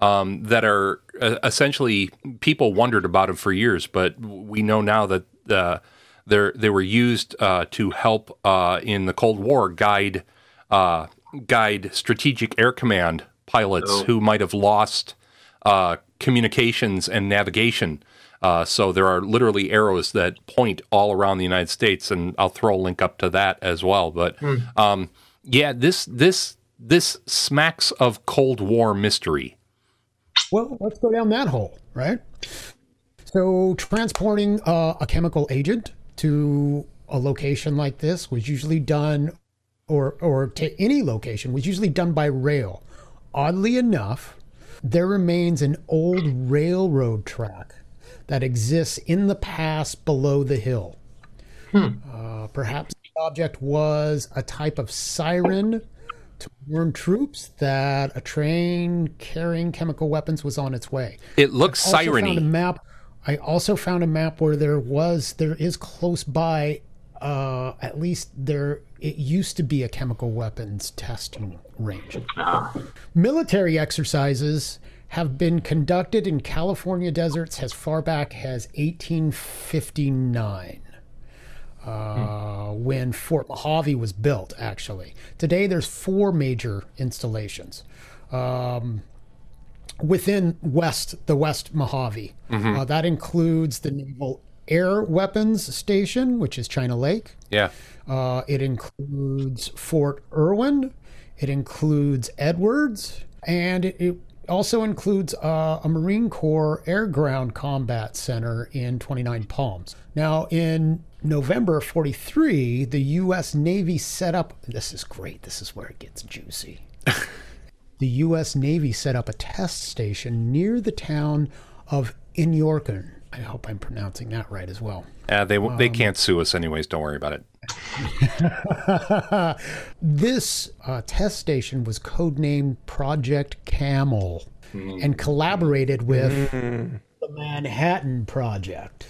[0.00, 5.06] um, that are uh, essentially people wondered about them for years, but we know now
[5.06, 5.78] that uh,
[6.26, 10.24] they they were used uh, to help uh, in the Cold War guide
[10.70, 11.06] uh,
[11.46, 14.04] guide strategic air command pilots Oh.
[14.04, 15.14] who might have lost
[15.66, 18.02] uh, communications and navigation.
[18.42, 22.48] Uh, so there are literally arrows that point all around the United States, and I'll
[22.48, 24.10] throw a link up to that as well.
[24.10, 24.36] But
[24.76, 25.10] um,
[25.44, 29.56] yeah, this this this smacks of Cold War mystery.
[30.52, 32.20] Well, let's go down that hole, right?
[33.24, 39.32] So, transporting uh, a chemical agent to a location like this was usually done,
[39.86, 42.82] or or to any location was usually done by rail.
[43.32, 44.36] Oddly enough,
[44.82, 47.74] there remains an old railroad track
[48.26, 50.96] that exists in the pass below the hill.
[52.12, 55.82] Uh, perhaps the object was a type of siren
[56.40, 61.18] to warn troops that a train carrying chemical weapons was on its way.
[61.36, 62.84] It looks found a map.
[63.26, 66.80] I also found a map where there was there is close by.
[67.20, 72.18] Uh, at least there it used to be a chemical weapons testing range.
[73.14, 80.80] Military exercises have been conducted in California deserts as far back as 1859
[81.84, 85.14] uh, when Fort Mojave was built, actually.
[85.38, 87.84] Today, there's four major installations
[88.32, 89.02] um,
[90.02, 92.34] within West, the West Mojave.
[92.50, 97.36] Uh, that includes the Naval Air Weapons Station, which is China Lake.
[97.50, 97.70] Yeah.
[98.08, 100.92] Uh, it includes Fort Irwin.
[101.38, 104.18] It includes Edwards, and it, it
[104.50, 109.96] also includes uh, a Marine Corps Air Ground Combat Center in 29 Palms.
[110.14, 113.54] Now, in November of 43, the U.S.
[113.54, 114.54] Navy set up.
[114.66, 115.42] This is great.
[115.42, 116.80] This is where it gets juicy.
[117.98, 118.56] the U.S.
[118.56, 121.48] Navy set up a test station near the town
[121.88, 123.19] of Inyokern.
[123.32, 125.04] I hope I'm pronouncing that right as well.
[125.28, 126.86] Uh, they they can't sue us anyways.
[126.86, 127.44] Don't worry about it.
[130.02, 139.08] This uh, test station was codenamed Project Camel and collaborated with the Manhattan Project.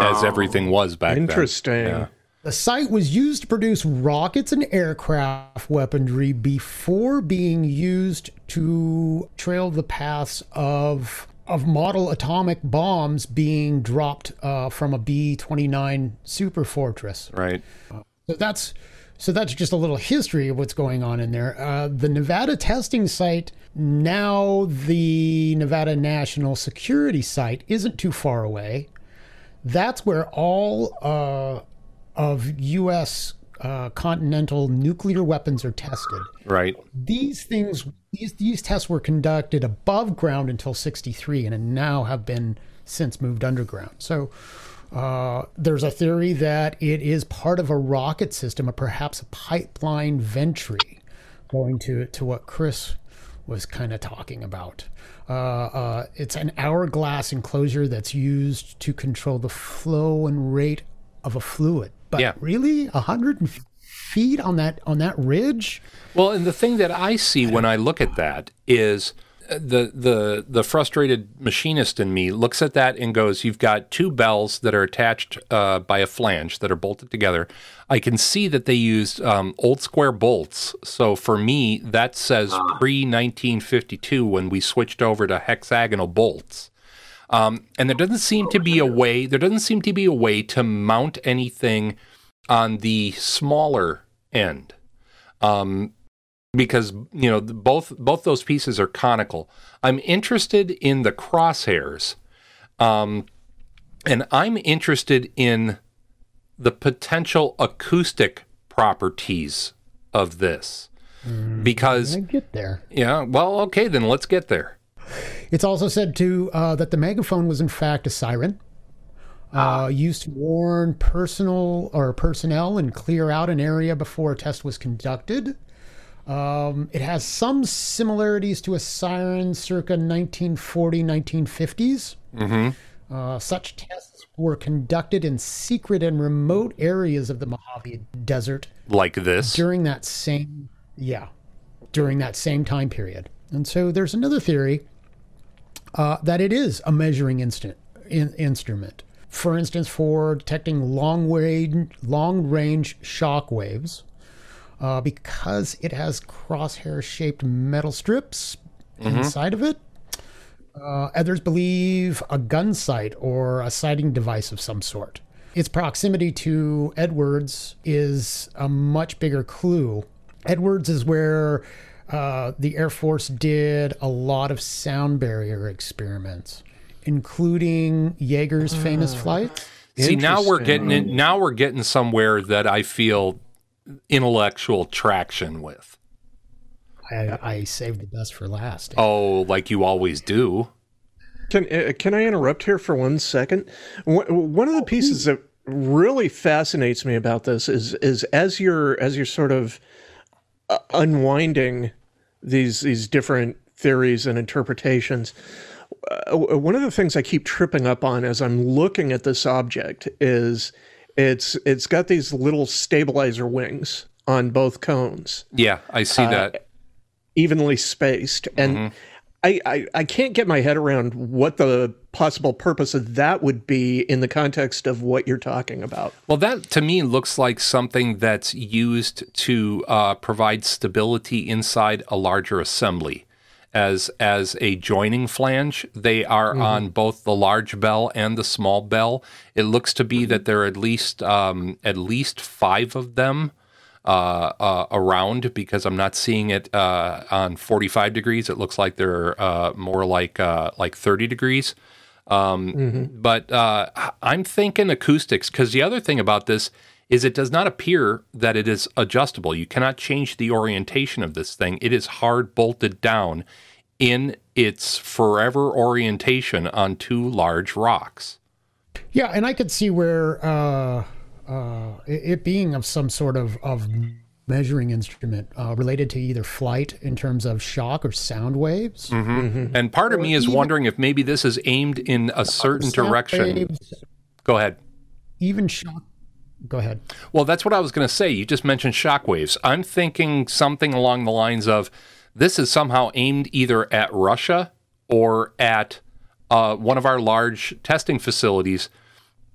[0.00, 1.24] As everything was back then.
[1.24, 1.86] Interesting.
[1.86, 2.06] Yeah.
[2.42, 9.70] The site was used to produce rockets and aircraft weaponry before being used to trail
[9.70, 16.16] the paths of of model atomic bombs being dropped uh, from a B twenty nine
[16.24, 17.30] super fortress.
[17.34, 17.62] Right.
[17.90, 18.74] So that's
[19.18, 21.60] so that's just a little history of what's going on in there.
[21.60, 28.88] Uh, the Nevada testing site, now the Nevada National Security Site, isn't too far away.
[29.64, 31.60] That's where all uh,
[32.14, 33.34] of U.S.
[33.60, 36.22] Uh, continental nuclear weapons are tested.
[36.44, 36.76] Right.
[36.94, 42.58] These things, these these tests were conducted above ground until '63, and now have been
[42.84, 43.96] since moved underground.
[43.98, 44.30] So.
[44.90, 49.26] Uh, there's a theory that it is part of a rocket system, or perhaps a
[49.26, 51.00] pipeline venturi,
[51.48, 52.94] going to to what Chris
[53.48, 54.84] was kind of talking about.
[55.28, 60.82] Uh, uh, it's an hourglass enclosure that's used to control the flow and rate
[61.24, 61.90] of a fluid.
[62.10, 62.32] But Yeah.
[62.40, 63.48] really, a hundred
[63.80, 65.82] feet on that on that ridge?
[66.14, 69.12] Well, and the thing that I see when I look at that is
[69.50, 73.90] uh, the the the frustrated machinist in me looks at that and goes, "You've got
[73.90, 77.48] two bells that are attached uh, by a flange that are bolted together."
[77.90, 80.74] I can see that they used um, old square bolts.
[80.84, 86.70] So for me, that says pre 1952 when we switched over to hexagonal bolts.
[87.30, 89.26] Um, and there doesn't seem to be a way.
[89.26, 91.96] There doesn't seem to be a way to mount anything
[92.48, 94.74] on the smaller end
[95.40, 95.92] um,
[96.54, 99.50] because you know both both those pieces are conical.
[99.82, 102.16] I'm interested in the crosshairs,
[102.78, 103.26] um,
[104.06, 105.78] and I'm interested in
[106.58, 109.74] the potential acoustic properties
[110.12, 110.88] of this
[111.62, 112.82] because I get there.
[112.90, 113.22] yeah.
[113.22, 114.77] Well, okay, then let's get there.
[115.50, 118.60] It's also said to uh, that the megaphone was in fact a siren.
[119.52, 124.62] Uh, used to warn personal or personnel and clear out an area before a test
[124.62, 125.56] was conducted.
[126.26, 132.16] Um, it has some similarities to a siren circa 1940 1950s.
[133.10, 139.14] Uh, such tests were conducted in secret and remote areas of the Mojave Desert Like
[139.14, 139.54] this.
[139.54, 141.28] during that same yeah
[141.92, 144.82] during that same time period and so there's another theory
[145.94, 147.76] uh, that it is a measuring instant
[148.08, 154.04] in, instrument for instance for detecting long range long range shock waves
[154.80, 158.56] uh, because it has crosshair shaped metal strips
[159.00, 159.78] inside of it
[160.80, 165.20] uh, others believe a gun sight or a sighting device of some sort.
[165.54, 170.04] Its proximity to Edwards is a much bigger clue.
[170.46, 171.64] Edwards is where
[172.10, 176.62] uh, the Air Force did a lot of sound barrier experiments,
[177.02, 179.68] including Yeager's famous flights.
[179.96, 183.40] See, now we're getting in, now we're getting somewhere that I feel
[184.08, 185.96] intellectual traction with.
[187.10, 188.94] I, I saved the best for last.
[188.96, 190.68] Oh, like you always do.
[191.50, 193.70] Can uh, can I interrupt here for one second?
[194.04, 199.00] One one of the pieces that really fascinates me about this is is as you're
[199.00, 199.80] as you're sort of
[200.70, 201.90] Uh, unwinding
[202.42, 205.32] these these different theories and interpretations.
[206.30, 209.46] Uh, one of the things I keep tripping up on as I'm looking at this
[209.46, 210.72] object is
[211.16, 216.66] it's it's got these little stabilizer wings on both cones Yeah, I see uh, that.
[217.34, 218.94] evenly spaced and mm-hmm.
[219.44, 223.64] I, I i can't get my head around what the possible purpose of that would
[223.64, 227.60] be in the context of what you're talking about Well, that to me looks like
[227.60, 233.24] something that's used to uh, provide stability inside a larger assembly.
[233.72, 238.80] As as a joining flange, they are on both the large bell and the small
[238.80, 239.22] bell.
[239.54, 243.52] It looks to be that there are at least um, at least five of them
[244.04, 248.48] uh, uh, around because I'm not seeing it uh, on 45 degrees.
[248.48, 251.74] It looks like they're uh, more like uh, like 30 degrees.
[252.28, 253.90] Um, But uh,
[254.22, 256.70] I'm thinking acoustics because the other thing about this
[257.08, 259.54] is it does not appear that it is adjustable.
[259.54, 261.78] You cannot change the orientation of this thing.
[261.80, 263.44] It is hard bolted down
[263.98, 268.38] in its forever orientation on two large rocks.
[269.12, 271.04] Yeah, and I could see where uh,
[271.48, 273.88] uh, it it being of some sort of, of
[274.48, 279.10] measuring instrument uh, related to either flight in terms of shock or sound waves.
[279.12, 282.90] And part of me is even- wondering if maybe this is aimed in a certain
[282.90, 283.54] direction.
[283.54, 283.94] waves,
[284.44, 284.76] Go ahead.
[285.38, 286.02] even shock.
[286.66, 287.00] Go ahead.
[287.32, 288.30] Well, that's what I was going to say.
[288.30, 289.56] You just mentioned shock waves.
[289.62, 291.88] I'm thinking something along the lines of
[292.34, 294.72] this is somehow aimed either at Russia
[295.08, 296.00] or at
[296.50, 298.88] uh, one of our large testing facilities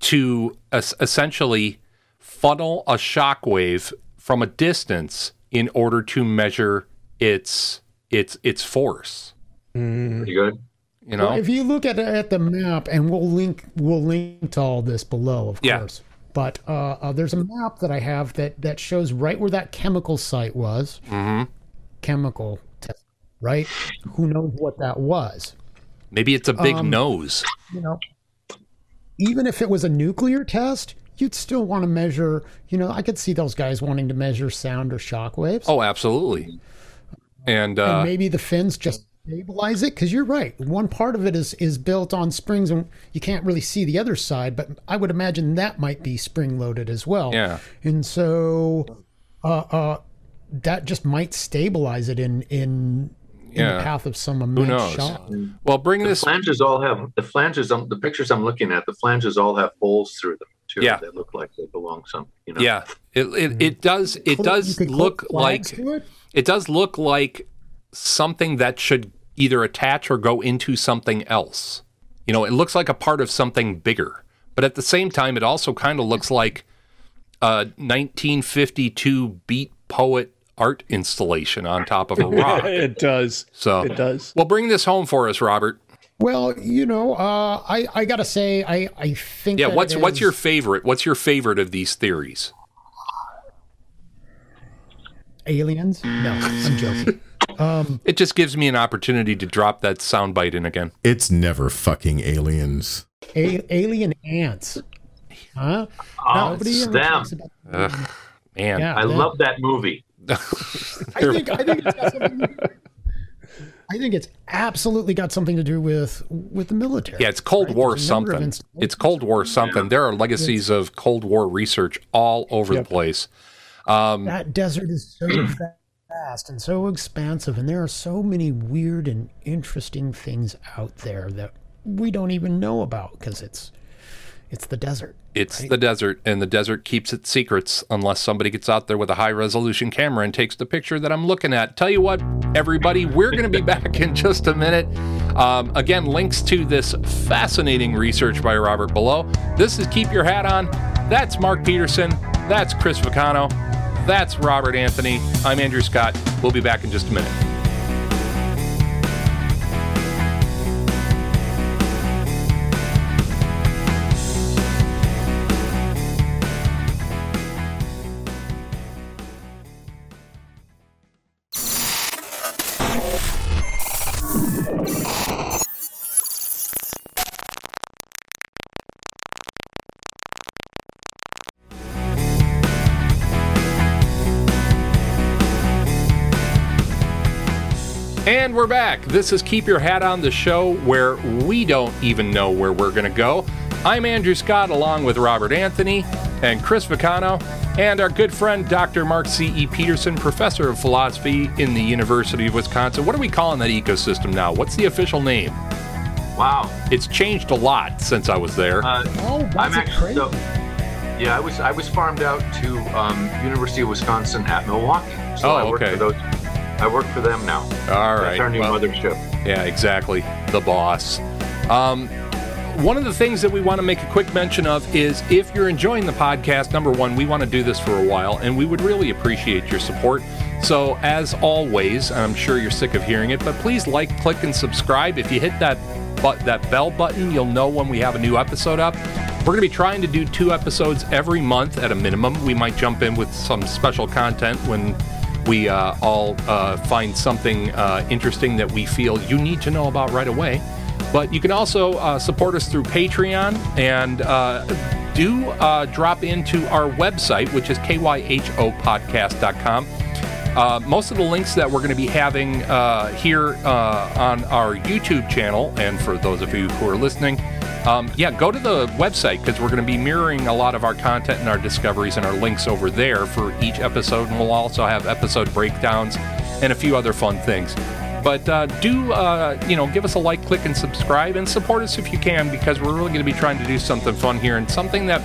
[0.02, 1.82] to es- essentially
[2.20, 3.92] funnel a shock wave
[4.24, 6.88] from a distance in order to measure
[7.20, 9.34] its its its force.
[9.74, 10.54] Pretty good.
[11.06, 14.52] You know, Well, if you look at at the map, and we'll link we'll link
[14.52, 15.80] to all this below, of Yeah.
[15.80, 16.02] course.
[16.34, 19.74] But uh, uh, there's a map that I have that that shows right where that
[19.74, 21.02] chemical site was.
[21.10, 21.52] Mm-hmm.
[22.02, 23.04] Chemical test,
[23.42, 23.68] right?
[24.16, 25.56] Who knows what that was?
[26.12, 27.44] maybe it's a big um, nose.
[27.74, 28.00] You know,
[29.20, 32.44] even if it was a nuclear test, you'd still want to measure.
[32.70, 35.66] You know, I could see those guys wanting to measure sound or shock waves.
[35.68, 36.60] Oh, absolutely.
[37.46, 41.26] And, and uh, maybe the fins just stabilize it because you're right one part of
[41.26, 44.68] it is is built on springs and you can't really see the other side but
[44.86, 47.60] i would imagine that might be spring loaded as well Yeah.
[47.86, 48.86] and so
[49.42, 49.98] uh uh
[50.52, 53.12] that just might stabilize it in in,
[53.52, 53.78] in Yeah.
[53.78, 54.94] the path of some immense knows?
[54.94, 55.30] shock
[55.64, 56.20] well, bring The this.
[56.22, 57.72] flanges all have the flanges.
[57.72, 60.84] Um, the pictures I'm looking at, the flanges all have holes through them too.
[60.84, 60.98] Yeah.
[60.98, 62.28] They look like they belong some.
[62.46, 62.62] You know.
[62.62, 63.62] Yeah, it it, mm-hmm.
[63.62, 66.04] it does it Clip- does could look like it.
[66.34, 67.48] it does look like
[67.92, 71.84] something that should either attach or go into something else.
[72.28, 74.24] You know, it looks like a part of something bigger,
[74.56, 76.66] but at the same time, it also kind of looks like
[77.42, 82.64] a 1952 beat poet art installation on top of a rock.
[82.66, 83.46] it does.
[83.52, 84.34] So It does.
[84.36, 85.82] Well, bring this home for us, Robert.
[86.20, 90.02] Well you know uh i i gotta say i i think Yeah, that what's it
[90.02, 90.84] what's your favorite?
[90.86, 92.54] What's your favorite of these theories?
[95.46, 97.20] aliens no i'm joking
[98.06, 100.92] It just gives me an opportunity to drop that soundbite in again.
[101.04, 103.06] It's never fucking aliens.
[103.36, 104.82] A- alien ants
[105.56, 105.86] huh
[106.26, 106.94] Oh, Nobody it's them.
[107.04, 107.50] talks about
[108.56, 108.96] Man, Yeah.
[108.96, 109.18] I them.
[109.18, 110.04] love that movie.
[110.30, 112.56] I think I think it's got something to do-
[113.92, 117.22] I think it's absolutely got something to do with with the military.
[117.22, 117.76] Yeah, it's Cold right?
[117.76, 118.68] War There's a number of something.
[118.82, 119.90] It's Cold War something.
[119.90, 123.28] There are legacies of Cold War research all over the place.
[123.88, 125.28] Um, that desert is so
[126.10, 131.30] vast and so expansive, and there are so many weird and interesting things out there
[131.32, 131.54] that
[131.84, 133.72] we don't even know about because it's
[134.54, 135.16] it's the desert.
[135.34, 139.10] It's the desert, and the desert keeps its secrets unless somebody gets out there with
[139.10, 141.76] a high resolution camera and takes the picture that I'm looking at.
[141.76, 142.22] Tell you what,
[142.56, 144.86] everybody, we're going to be back in just a minute.
[145.36, 146.94] Um, again, links to this
[147.28, 149.24] fascinating research by Robert Below.
[149.58, 150.68] This is Keep Your Hat On.
[151.10, 152.12] That's Mark Peterson.
[152.48, 153.50] That's Chris Vicano.
[154.06, 155.20] That's Robert Anthony.
[155.44, 156.16] I'm Andrew Scott.
[156.44, 157.53] We'll be back in just a minute.
[188.44, 189.02] And we're back.
[189.06, 192.92] This is Keep Your Hat On, the show where we don't even know where we're
[192.92, 193.46] going to go.
[193.86, 196.04] I'm Andrew Scott, along with Robert Anthony
[196.42, 197.42] and Chris Vicano,
[197.80, 199.06] and our good friend Dr.
[199.06, 199.68] Mark C.E.
[199.68, 203.06] Peterson, professor of philosophy in the University of Wisconsin.
[203.06, 204.52] What are we calling that ecosystem now?
[204.52, 205.52] What's the official name?
[206.36, 206.70] Wow.
[206.92, 208.84] It's changed a lot since I was there.
[208.84, 210.16] Uh, Oh, I'm that's actually crazy.
[210.16, 210.32] so,
[211.18, 211.38] yeah.
[211.38, 215.12] I was I was farmed out to um, University of Wisconsin at Milwaukee.
[215.38, 215.94] So Oh, I work okay.
[215.94, 216.16] for those.
[216.84, 217.62] I work for them now.
[217.90, 219.16] All That's our new well- mothership.
[219.46, 220.20] Yeah, exactly.
[220.52, 221.20] The boss.
[221.70, 222.10] Um,
[222.84, 225.56] one of the things that we want to make a quick mention of is if
[225.56, 228.58] you're enjoying the podcast, number one, we want to do this for a while and
[228.58, 230.22] we would really appreciate your support.
[230.62, 234.54] So, as always, I'm sure you're sick of hearing it, but please like, click, and
[234.54, 235.18] subscribe.
[235.18, 235.78] If you hit that
[236.22, 238.96] but that bell button, you'll know when we have a new episode up.
[239.40, 242.44] We're going to be trying to do two episodes every month at a minimum.
[242.46, 244.96] We might jump in with some special content when
[245.48, 249.88] we uh, all uh, find something uh, interesting that we feel you need to know
[249.88, 250.62] about right away.
[251.12, 254.66] But you can also uh, support us through Patreon and uh,
[255.14, 259.88] do uh, drop into our website, which is kyhopodcast.com.
[260.56, 264.44] Uh, most of the links that we're going to be having uh, here uh, on
[264.46, 267.42] our YouTube channel, and for those of you who are listening,
[267.86, 270.84] um, yeah, go to the website because we're going to be mirroring a lot of
[270.84, 274.52] our content and our discoveries and our links over there for each episode, and we'll
[274.52, 276.18] also have episode breakdowns
[276.62, 277.74] and a few other fun things.
[278.24, 281.82] But uh, do uh, you know, give us a like, click, and subscribe, and support
[281.82, 284.40] us if you can because we're really going to be trying to do something fun
[284.40, 285.22] here and something that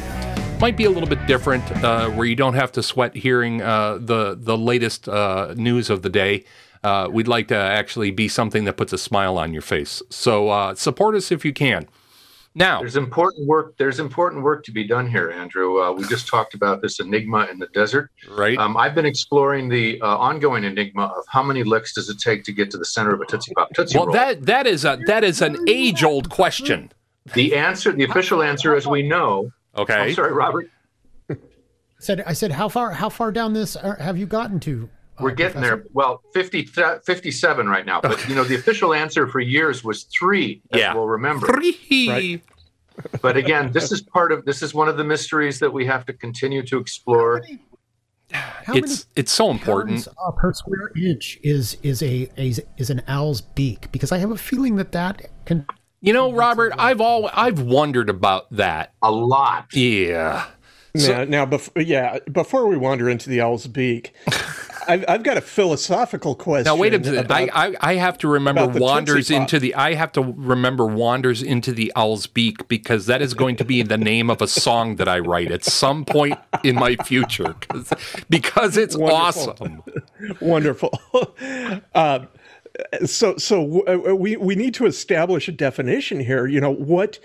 [0.61, 3.99] might be a little bit different, uh, where you don't have to sweat hearing uh,
[4.01, 6.45] the the latest uh, news of the day.
[6.83, 10.03] Uh, we'd like to actually be something that puts a smile on your face.
[10.11, 11.89] So uh, support us if you can.
[12.55, 13.77] Now, There's important work.
[13.77, 15.81] There's important work to be done here, Andrew.
[15.81, 18.11] Uh, we just talked about this enigma in the desert.
[18.31, 18.59] right?
[18.59, 22.43] Um, I've been exploring the uh, ongoing enigma of how many licks does it take
[22.45, 24.15] to get to the center of a Tootsie Pop Tootsie well, Roll.
[24.15, 26.91] that that is a that is an age old question.
[27.35, 29.53] the answer, the official answer, as we know.
[29.79, 29.95] Okay.
[29.95, 30.70] I'm sorry, Robert.
[31.31, 31.37] I
[32.01, 34.89] said, I said, how far, how far down this are, have you gotten to?
[35.18, 35.76] uh, We're getting Professor?
[35.79, 35.85] there.
[35.93, 38.01] Well, 50, 57 right now.
[38.01, 40.95] But, you know, the official answer for years was three, as Yeah.
[40.95, 41.47] we'll remember.
[41.49, 42.09] Three.
[42.09, 42.43] Right.
[43.22, 46.05] But again, this is part of, this is one of the mysteries that we have
[46.07, 47.43] to continue to explore.
[48.31, 50.07] How It's it's so important.
[50.07, 53.91] uh, per square inch is is a, a is an owl's beak?
[53.91, 55.64] Because I have a feeling that that can.
[56.01, 58.92] You know, Robert, I've all I've wondered about that.
[59.03, 59.66] A lot.
[59.72, 60.46] Yeah.
[60.94, 64.14] now, now bef- yeah, before we wander into the owl's beak,
[64.88, 66.64] I've, I've got a philosophical question.
[66.64, 67.26] Now wait a minute.
[67.26, 69.74] about- I, I I have to remember wanders into the.
[69.74, 73.82] I have to remember wanders into the owl's beak because that is going to be
[73.82, 77.92] the name of a song that I write at some point in my future because
[78.30, 79.51] because it's Wonderful.
[79.51, 79.82] awesome.
[80.40, 80.99] Wonderful.
[81.94, 82.20] uh,
[83.05, 86.47] so, so uh, we we need to establish a definition here.
[86.47, 87.18] You know what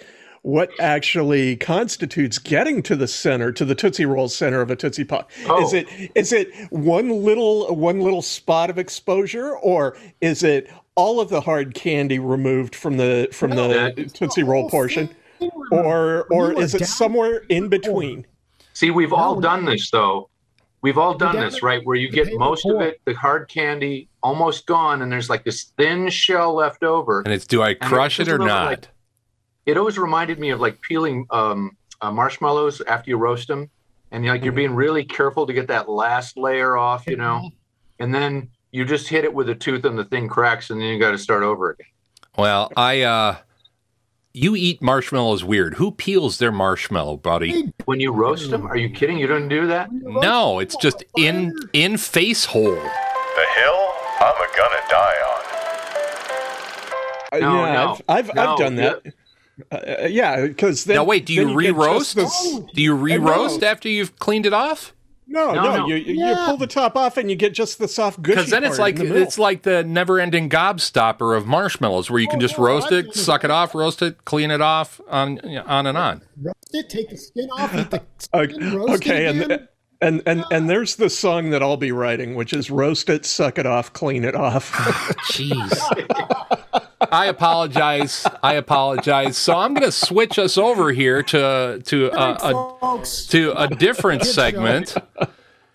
[0.44, 5.06] what actually constitutes getting to the center, to the Tootsie Roll center of a Tootsie
[5.06, 5.32] Pop?
[5.48, 5.64] Oh.
[5.64, 11.20] Is it is it one little one little spot of exposure, or is it all
[11.20, 15.10] of the hard candy removed from the from the that- Tootsie Roll portion,
[15.72, 18.26] or or is it down- somewhere in between?
[18.74, 20.30] See, we've all done this though.
[20.82, 21.80] We've all done this, right?
[21.86, 25.74] Where you get most of it, the hard candy, almost gone, and there's like this
[25.78, 27.22] thin shell left over.
[27.22, 28.66] And it's do I crush it it's or not?
[28.68, 28.88] like-
[29.66, 33.70] It always reminded me of like peeling um, uh, marshmallows after you roast them,
[34.12, 34.58] and like you're Mm-hmm.
[34.58, 37.50] being really careful to get that last layer off, you know,
[38.00, 40.88] and then you just hit it with a tooth and the thing cracks, and then
[40.88, 41.86] you got to start over again.
[42.38, 43.36] Well, I uh
[44.36, 45.76] you eat marshmallows weird.
[45.76, 47.72] Who peels their marshmallow, buddy?
[47.86, 49.20] When you roast them, are you kidding?
[49.20, 49.92] You don't do that?
[49.92, 52.74] No, it's just in in face hole.
[52.74, 53.93] The hill
[54.24, 55.44] I'm a gonna die on.
[57.34, 59.02] Uh, No, yeah, no, I've I've, no, I've done that.
[59.72, 62.16] Uh, yeah, because then No, wait, do you re-roast?
[62.16, 63.68] just the- Do you re-roast no.
[63.68, 64.94] after you've cleaned it off?
[65.28, 65.88] No, No, no, no.
[65.88, 66.44] you you Yeah.
[66.46, 68.98] pull the top off and you get just the soft gushy Because then it's like
[68.98, 73.06] the it's like the never-ending gobstopper of marshmallows, where you can just Oh, roast I've
[73.08, 76.22] it, suck it off, roast it, clean it off, on on and on.
[76.42, 78.02] Roast it, take the skin off, eat the
[78.34, 79.68] okay, skin, roast okay, it and, again.
[80.04, 83.58] And and and there's the song that I'll be writing, which is roast it, suck
[83.58, 84.72] it off, clean it off.
[85.32, 85.72] Jeez.
[87.12, 88.26] I apologize.
[88.42, 89.38] I apologize.
[89.38, 92.38] So I'm going to switch us over here to to uh,
[92.82, 94.96] a to a different segment.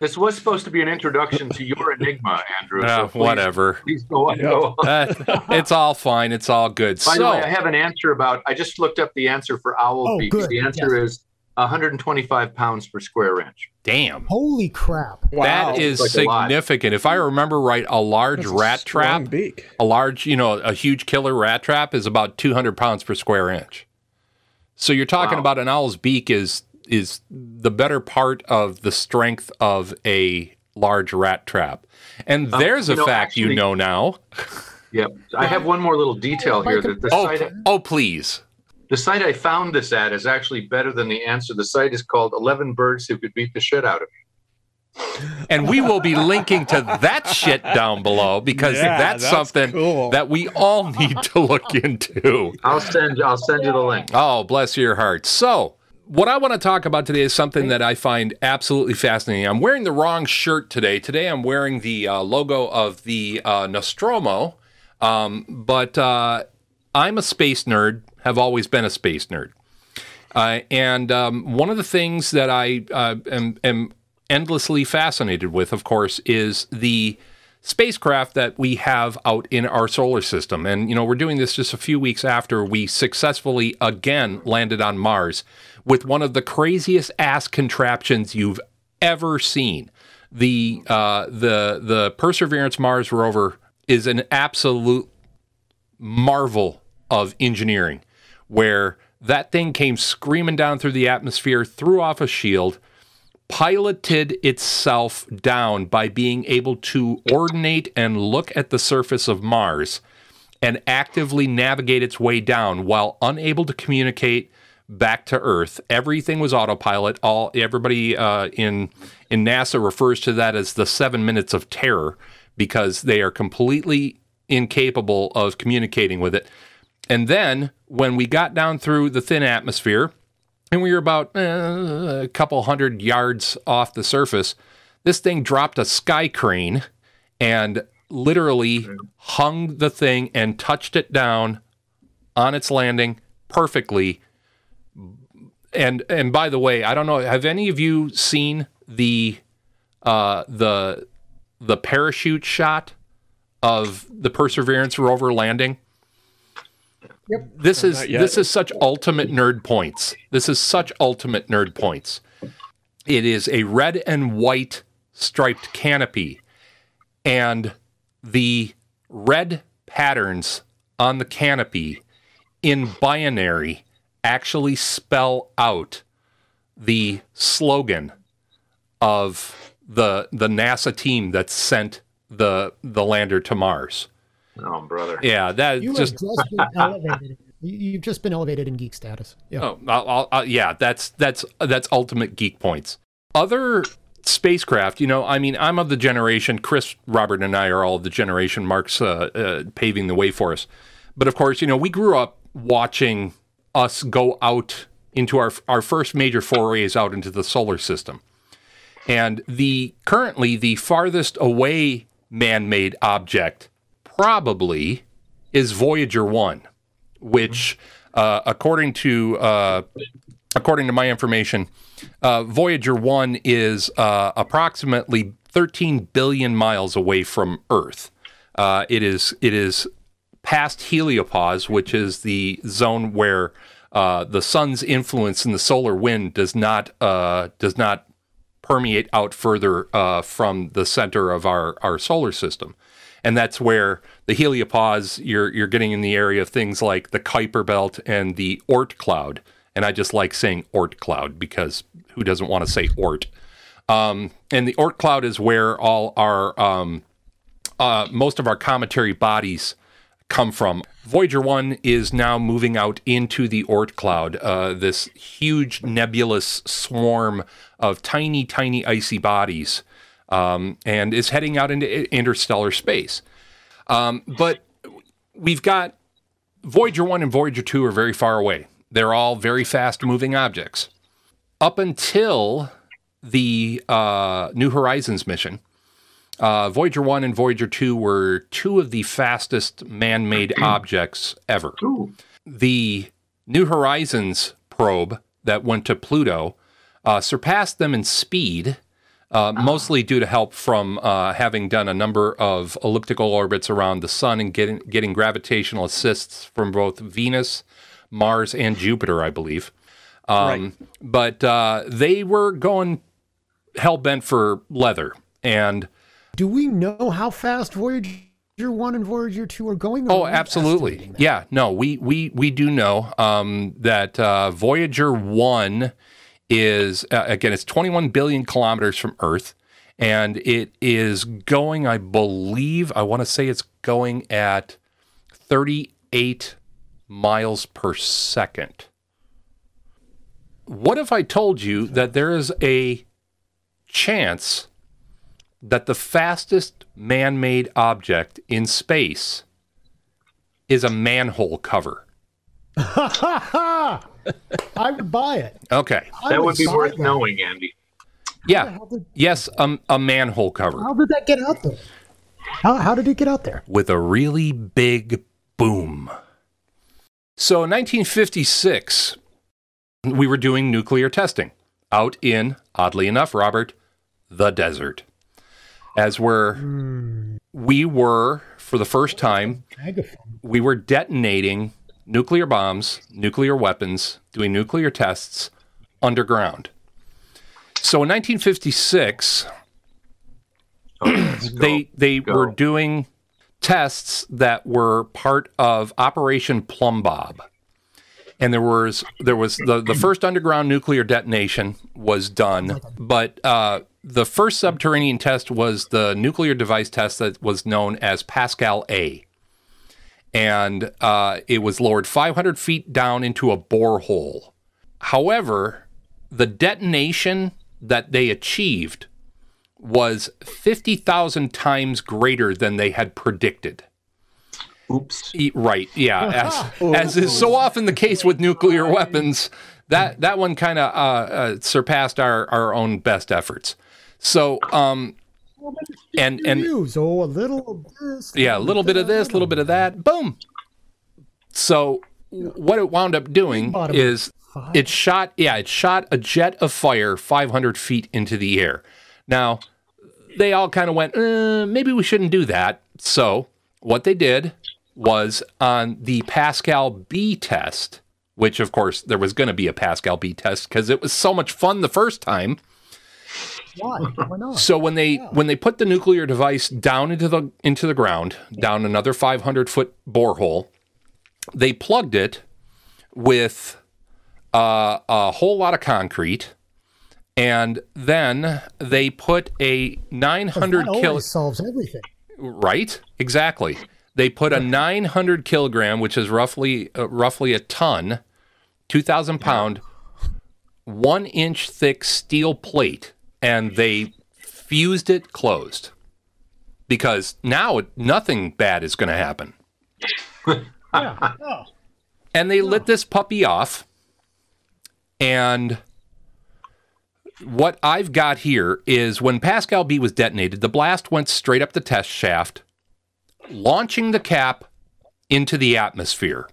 [0.00, 2.82] This was supposed to be an introduction to your enigma, Andrew.
[2.84, 3.72] Uh, so please- whatever.
[3.82, 4.38] Please go on.
[4.38, 4.88] Go on.
[4.88, 5.12] Uh,
[5.50, 6.30] it's all fine.
[6.30, 7.02] It's all good.
[7.04, 8.42] By the way, I have an answer about.
[8.46, 10.46] I just looked up the answer for owl Oh, beaks.
[10.46, 11.20] The answer is
[11.58, 13.70] 125 pounds per square inch.
[13.82, 14.24] damn.
[14.26, 15.24] Holy crap!
[15.32, 16.94] wow, That is Like significant.
[16.94, 19.66] If I remember right, a large That's rat strong trap, beak.
[19.80, 23.50] a large, you know, a huge killer rat trap is about 200 pounds per square
[23.50, 23.86] inch.
[24.76, 25.40] So you're talking Wow.
[25.40, 31.12] about an owl's beak is is the better part of the strength of a large
[31.12, 31.86] rat trap.
[32.26, 34.14] And um, there's a know, fact you know now.
[34.92, 35.10] Yep.
[35.36, 36.80] I have one more little detail here.
[36.80, 38.40] That the Oh, site, oh, please.
[38.90, 41.54] The site I found this at is actually better than the answer.
[41.54, 44.14] The site is called 11 Birds Who Could Beat the Shit Out of Me.
[45.50, 49.72] And we will be linking to that shit down below because Yeah, that's, that's something
[49.72, 50.10] cool.
[50.10, 52.52] that we all need to look into.
[52.64, 53.22] I'll send.
[53.22, 54.08] I'll send you the link.
[54.12, 55.24] Oh, bless your heart.
[55.26, 55.76] So,
[56.06, 59.46] what I want to talk about today is something that I find absolutely fascinating.
[59.46, 60.98] I'm wearing the wrong shirt today.
[60.98, 64.56] Today, I'm wearing the uh, logo of the uh, Nostromo,
[65.02, 66.44] um, but uh,
[66.98, 69.52] I'm a space nerd, have always been a space nerd.
[70.34, 73.92] Uh, and um, one of the things that I uh, am, am
[74.28, 77.16] endlessly fascinated with, of course, is the
[77.60, 80.66] spacecraft that we have out in our solar system.
[80.66, 84.80] And, you know, we're doing this just a few weeks after we successfully again landed
[84.80, 85.44] on Mars
[85.84, 88.60] with one of the craziest ass contraptions you've
[89.00, 89.88] ever seen.
[90.32, 95.08] The uh, the the Perseverance Mars rover is an absolute
[95.98, 98.00] marvel of engineering
[98.48, 102.78] where that thing came screaming down through the atmosphere, threw off a shield,
[103.48, 110.00] piloted itself down by being able to ordinate and look at the surface of Mars
[110.60, 114.50] and actively navigate its way down while unable to communicate
[114.88, 115.80] back to Earth.
[115.90, 117.18] Everything was autopilot.
[117.22, 118.90] All everybody uh, in
[119.30, 122.16] in NASA refers to that as the seven minutes of terror
[122.56, 126.46] because they are completely incapable of communicating with it.
[127.08, 130.12] And then when we got down through the thin atmosphere,
[130.70, 134.54] and we were about uh, a couple hundred yards off the surface,
[135.04, 136.84] this thing dropped a sky crane
[137.40, 138.86] and literally
[139.16, 141.60] hung the thing and touched it down
[142.36, 144.20] on its landing perfectly.
[145.72, 149.38] And and by the way, I don't know, have any of you seen the
[150.02, 151.06] uh, the
[151.60, 152.92] the parachute shot
[153.62, 155.78] of the Perseverance rover landing?
[157.28, 157.48] Yep.
[157.56, 160.16] This is this is such ultimate nerd points.
[160.30, 162.20] This is such ultimate nerd points.
[163.06, 166.40] It is a red and white striped canopy,
[167.24, 167.72] and
[168.22, 168.74] the
[169.08, 170.62] red patterns
[170.98, 172.02] on the canopy
[172.62, 173.84] in binary
[174.24, 176.02] actually spell out
[176.76, 178.12] the slogan
[179.00, 182.00] of the the NASA team that sent
[182.30, 184.08] the the lander to Mars.
[184.62, 185.18] Oh, brother.
[185.22, 187.38] Yeah, that You just have just been elevated.
[187.60, 189.34] You- You've just been elevated in geek status.
[189.50, 189.60] Yeah.
[189.62, 192.98] Oh, I'll, I'll, I'll- yeah, that's that's that's ultimate geek points.
[193.34, 193.84] Other
[194.22, 196.58] spacecraft, you know, I mean, I'm of the generation.
[196.60, 198.64] Chris, Robert, and I are all of the generation.
[198.66, 200.66] Mark's uh, uh, paving the way for us.
[201.16, 203.34] But of course, you know, we grew up watching
[203.74, 208.20] us go out into our our first major forays out into the solar system,
[209.08, 213.68] and the currently the farthest away man-made object
[214.18, 215.04] probably
[215.52, 216.62] is Voyager One
[217.20, 217.78] which,
[218.14, 219.82] uh, according to uh,
[220.54, 221.68] according to my information,
[222.22, 228.10] uh, Voyager One is uh, approximately 13 billion miles away from Earth.
[228.54, 229.86] Uh, it is it is
[230.42, 233.52] past heliopause, which is the zone where
[233.92, 238.06] uh, the sun's influence in the solar wind does not does not
[238.62, 239.84] permeate out further
[240.22, 242.74] from the center of our, our solar system.
[243.24, 247.20] And that's where the heliopause, you're, you're getting in the area of things like the
[247.20, 249.40] Kuiper Belt and the Oort cloud.
[249.74, 253.26] And I just like saying Oort cloud because who doesn't want to say Oort?
[253.88, 257.02] Um, and the Oort cloud is where all our, um,
[257.78, 259.74] uh, most of our cometary bodies
[260.28, 260.82] come from.
[261.04, 267.44] Voyager 1 is now moving out into the Oort cloud, uh, this huge nebulous swarm
[267.78, 269.82] of tiny, tiny icy bodies,
[270.28, 273.22] um, and is heading out into interstellar space.
[273.86, 274.60] Um, but
[275.34, 275.96] we've got
[276.62, 278.66] Voyager 1 and Voyager 2 are very far away.
[278.90, 280.88] They're all very fast moving objects.
[281.60, 282.70] Up until
[283.22, 285.60] the uh, New Horizons mission,
[286.38, 291.74] uh, Voyager 1 and Voyager 2 were two of the fastest man made objects ever.
[291.82, 292.12] Ooh.
[292.46, 293.10] The
[293.46, 296.54] New Horizons probe that went to Pluto
[297.04, 298.76] uh, surpassed them in speed,
[299.30, 304.00] uh, mostly due to help from uh, having done a number of elliptical orbits around
[304.00, 307.62] the sun and getting, getting gravitational assists from both Venus,
[308.10, 309.70] Mars, and Jupiter, I believe.
[310.28, 313.00] Um, But uh, they were going
[313.76, 315.12] hell bent for leather.
[315.42, 315.88] And
[316.36, 318.20] Do we know how fast Voyager
[318.58, 320.10] One and Voyager Two are going?
[320.10, 321.12] Oh, absolutely.
[321.16, 325.92] Yeah, no, we we we do know um, that uh, Voyager One
[326.50, 329.54] is uh, again it's 21 billion kilometers from Earth,
[329.98, 331.86] and it is going.
[331.86, 334.76] I believe I want to say it's going at
[335.32, 336.56] 38
[337.06, 338.86] miles per second.
[340.64, 343.04] What if I told you that there is a
[343.86, 344.68] chance
[345.62, 349.44] that the fastest man made object in space
[350.68, 352.06] is a manhole cover?
[354.76, 355.56] I would buy it.
[355.70, 356.08] Okay.
[356.24, 357.02] I That would be worth that.
[357.02, 357.74] knowing, Andy.
[358.46, 358.78] Yeah.
[358.90, 361.76] Did, Yes, um, a manhole cover how did that get out there?
[362.38, 363.62] How, how did it get out there?
[363.66, 365.22] with a really big
[365.56, 366.10] boom.
[367.36, 369.16] So in 1956,
[370.04, 371.50] we were doing nuclear testing
[371.92, 373.72] out in, oddly enough, Robert,
[374.30, 375.02] the desert.
[375.96, 376.56] As we're,
[377.52, 379.64] we were, for the first time,
[380.42, 381.72] we were detonating
[382.08, 385.50] nuclear bombs, nuclear weapons, doing nuclear tests
[386.02, 386.70] underground.
[387.76, 389.46] So in 1956,
[391.00, 391.12] Oh,
[391.54, 392.32] they they Go.
[392.32, 393.06] were doing
[393.60, 397.38] tests that were part of Operation Plumbbob.
[398.40, 403.80] And there was there was the, the first underground nuclear detonation was done, but uh,
[404.02, 409.24] the first subterranean test was the nuclear device test that was known as Pascal A.
[410.38, 414.52] And uh, it was lowered 500 feet down into a borehole.
[415.00, 415.88] However,
[416.30, 419.06] the detonation that they achieved
[419.78, 423.82] was 50,000 times greater than they had predicted.
[424.90, 425.34] Oops.
[425.54, 425.88] Right.
[425.94, 426.70] Yeah.
[426.80, 429.50] As, as is so often the case with nuclear weapons,
[429.88, 433.76] that that one kind of uh, uh, surpassed our our own best efforts.
[434.18, 435.14] So, um,
[436.16, 438.32] and and Use oh a little of this.
[438.34, 440.04] yeah, a little bit of this, a little bit of that.
[440.04, 440.38] Boom.
[441.52, 444.32] So what it wound up doing is
[444.74, 448.82] it shot yeah, it shot a jet of fire 500 feet into the air.
[449.26, 449.60] Now,
[450.38, 452.82] they all kind of went, uh, maybe we shouldn't do that.
[452.98, 453.48] So,
[453.80, 454.52] what they did
[454.94, 458.00] was on the Pascal B test,
[458.34, 461.12] which of course there was going to be a Pascal B test because it was
[461.12, 462.58] so much fun the first time.
[463.80, 463.98] Why?
[464.26, 464.58] Why not?
[464.58, 468.36] So when they when they put the nuclear device down into the into the ground,
[468.52, 470.68] down another 500 foot borehole,
[471.54, 472.42] they plugged it
[473.14, 473.76] with
[474.54, 476.54] uh, a whole lot of concrete,
[477.36, 482.02] and then they put a 900 That kilo solves everything.
[482.38, 483.76] right exactly.
[484.14, 488.18] They put a 900 kilogram, which is roughly uh, roughly a ton,
[488.88, 489.80] 2,000 pound,
[490.84, 493.12] one inch thick steel plate,
[493.42, 495.90] and they fused it closed.
[496.88, 499.54] Because now nothing bad is going to happen.
[500.94, 501.34] Yeah.
[501.42, 501.64] Oh.
[502.34, 503.86] And they lit this puppy off.
[505.20, 505.78] And
[507.44, 511.72] what I've got here is when Pascal B was detonated, the blast went straight up
[511.72, 512.62] the test shaft,
[513.50, 514.64] launching the cap
[515.28, 516.48] into the atmosphere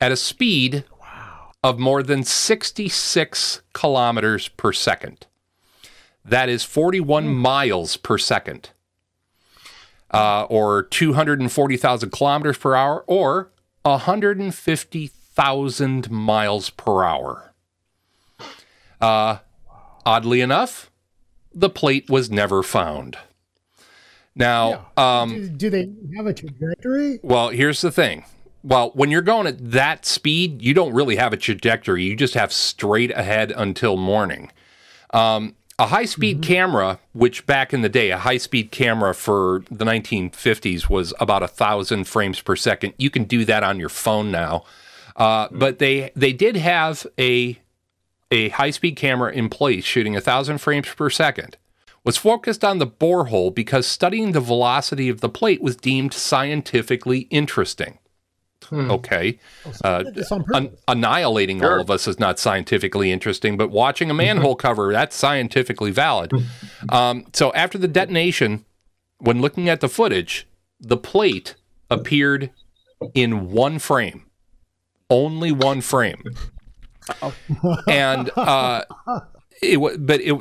[0.00, 0.84] at a speed
[1.64, 5.26] of more than 66 kilometers per second.
[6.28, 8.70] That is 41 miles per second,
[10.10, 13.52] uh, or 240,000 kilometers per hour, or
[13.82, 17.52] 150,000 miles per hour.
[19.00, 19.38] Uh,
[20.04, 20.90] oddly enough,
[21.54, 23.16] the plate was never found.
[24.34, 27.18] Now, um, do, do they have a trajectory?
[27.22, 28.24] well, here's the thing.
[28.62, 32.04] Well, when you're going at that speed, you don't really have a trajectory.
[32.04, 34.52] You just have straight ahead until morning.
[35.14, 39.62] Um, a high speed camera, which back in the day, a high speed camera for
[39.70, 42.94] the 1950s was about a thousand frames per second.
[42.98, 44.64] You can do that on your phone now.
[45.14, 47.58] Uh, but they they did have a
[48.30, 51.56] a high speed camera in place shooting a thousand frames per second
[52.04, 57.20] was focused on the borehole because studying the velocity of the plate was deemed scientifically
[57.30, 57.98] interesting.
[58.72, 59.38] Okay.
[59.84, 60.80] Uh, It's on an- purpose.
[60.88, 65.90] annihilating all of us is not scientifically interesting, but watching a manhole cover, that's scientifically
[65.90, 66.32] valid.
[66.88, 68.64] Um, so after the detonation,
[69.18, 70.46] when looking at the footage,
[70.80, 71.54] the plate
[71.90, 72.50] appeared
[73.14, 74.26] in one frame,
[75.10, 76.22] only one frame.
[77.88, 78.82] and uh,
[79.60, 80.34] it but it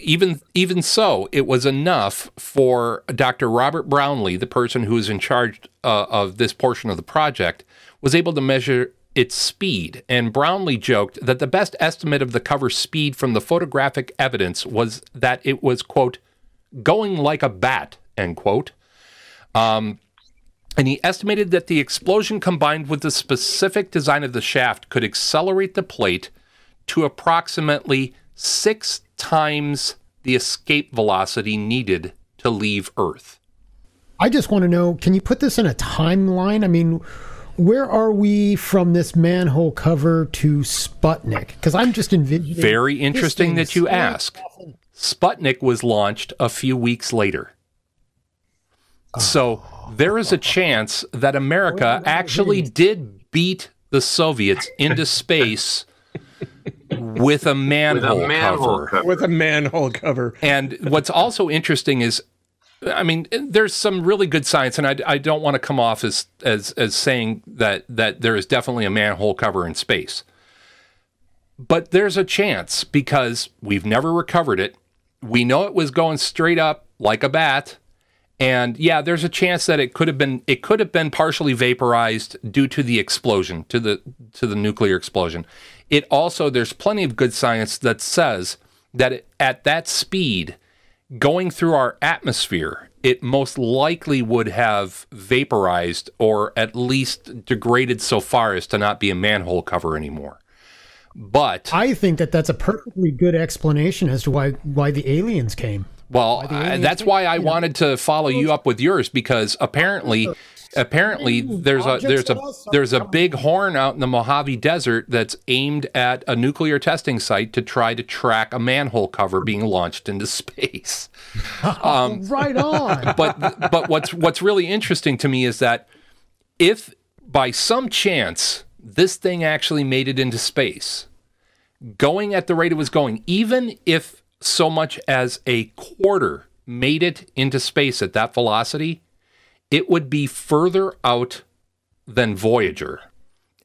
[0.00, 3.50] even even so it was enough for Dr.
[3.50, 7.64] Robert Brownlee, the person who was in charge uh, of this portion of the project,
[8.00, 10.02] was able to measure its speed.
[10.08, 14.64] And Brownlee joked that the best estimate of the cover speed from the photographic evidence
[14.64, 16.18] was that it was quote
[16.82, 18.72] going like a bat end quote.
[19.54, 19.98] Um,
[20.76, 25.04] and he estimated that the explosion combined with the specific design of the shaft could
[25.04, 26.30] accelerate the plate
[26.86, 33.38] to approximately six times the escape velocity needed to leave Earth.
[34.20, 36.64] I just want to know can you put this in a timeline?
[36.64, 37.00] I mean,
[37.56, 41.48] where are we from this manhole cover to Sputnik?
[41.48, 42.60] Because I'm just envisioning.
[42.60, 44.38] Very interesting that you ask.
[44.94, 47.54] Sputnik was launched a few weeks later.
[49.18, 55.84] So there is a chance that America actually did beat the Soviets into space
[56.90, 58.86] with a manhole, manhole cover.
[58.86, 59.04] cover.
[59.04, 60.34] with a manhole cover.
[60.42, 62.22] And what's also interesting is,
[62.86, 66.02] I mean, there's some really good science, and I, I don't want to come off
[66.02, 70.24] as, as as saying that that there is definitely a manhole cover in space,
[71.58, 74.76] but there's a chance because we've never recovered it.
[75.22, 77.76] We know it was going straight up like a bat,
[78.40, 81.52] and yeah, there's a chance that it could have been it could have been partially
[81.52, 84.02] vaporized due to the explosion, to the
[84.32, 85.46] to the nuclear explosion.
[85.92, 88.56] It also there's plenty of good science that says
[88.94, 90.56] that it, at that speed,
[91.18, 98.20] going through our atmosphere, it most likely would have vaporized or at least degraded so
[98.20, 100.38] far as to not be a manhole cover anymore.
[101.14, 105.54] But I think that that's a perfectly good explanation as to why why the aliens
[105.54, 105.84] came.
[106.08, 110.28] Well, I, that's why I wanted to follow you up with yours because apparently,
[110.76, 112.36] apparently there's a there's a
[112.70, 117.18] there's a big horn out in the Mojave Desert that's aimed at a nuclear testing
[117.18, 121.08] site to try to track a manhole cover being launched into space.
[121.82, 123.14] Um, right on.
[123.16, 125.88] But but what's what's really interesting to me is that
[126.58, 126.92] if
[127.26, 131.06] by some chance this thing actually made it into space,
[131.98, 137.02] going at the rate it was going, even if so much as a quarter made
[137.02, 139.02] it into space at that velocity,
[139.72, 141.42] it would be further out
[142.06, 143.00] than Voyager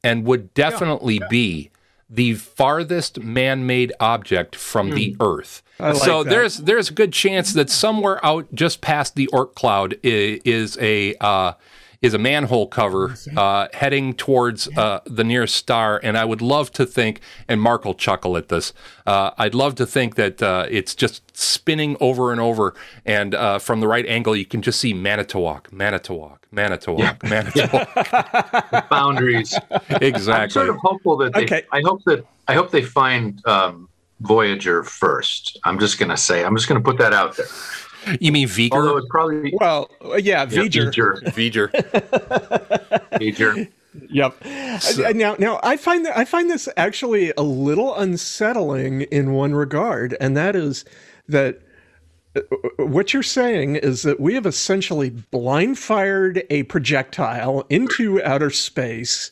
[0.03, 1.69] and would definitely be
[2.09, 5.61] the farthest man-made object from the Earth.
[5.79, 6.29] like so that.
[6.29, 10.77] there's there's a good chance that somewhere out just past the Oort cloud is, is
[10.79, 11.53] a uh,
[12.01, 15.99] is a manhole cover uh, heading towards uh, the nearest star.
[16.03, 18.73] And I would love to think, and Mark will chuckle at this.
[19.05, 22.73] Uh, I'd love to think that uh, it's just spinning over and over,
[23.05, 28.89] and uh, from the right angle, you can just see Manitowoc, Manitowoc, Manitowoc, Manitowoc.
[28.89, 29.53] Boundaries.
[29.53, 29.95] Exactly.
[29.95, 30.49] I'm exactly.
[30.51, 31.43] sort of hopeful that they.
[31.43, 31.63] Okay.
[31.71, 33.89] I hope that I hope they find um,
[34.21, 35.59] Voyager first.
[35.63, 36.43] I'm just gonna say.
[36.43, 37.47] I'm just gonna put that out there.
[38.19, 38.97] You mean Although Viger?
[38.99, 40.91] it's probably Well, yeah, yeah, V'ger.
[40.93, 41.33] V'ger.
[41.33, 41.67] Viger.
[43.13, 43.69] V'ger.
[44.09, 44.35] Yep.
[44.45, 49.55] Uh, now, now I find that I find this actually a little unsettling in one
[49.55, 50.85] regard, and that is
[51.27, 51.61] that
[52.35, 52.41] uh,
[52.77, 59.31] what you're saying is that we have essentially blind fired a projectile into outer space,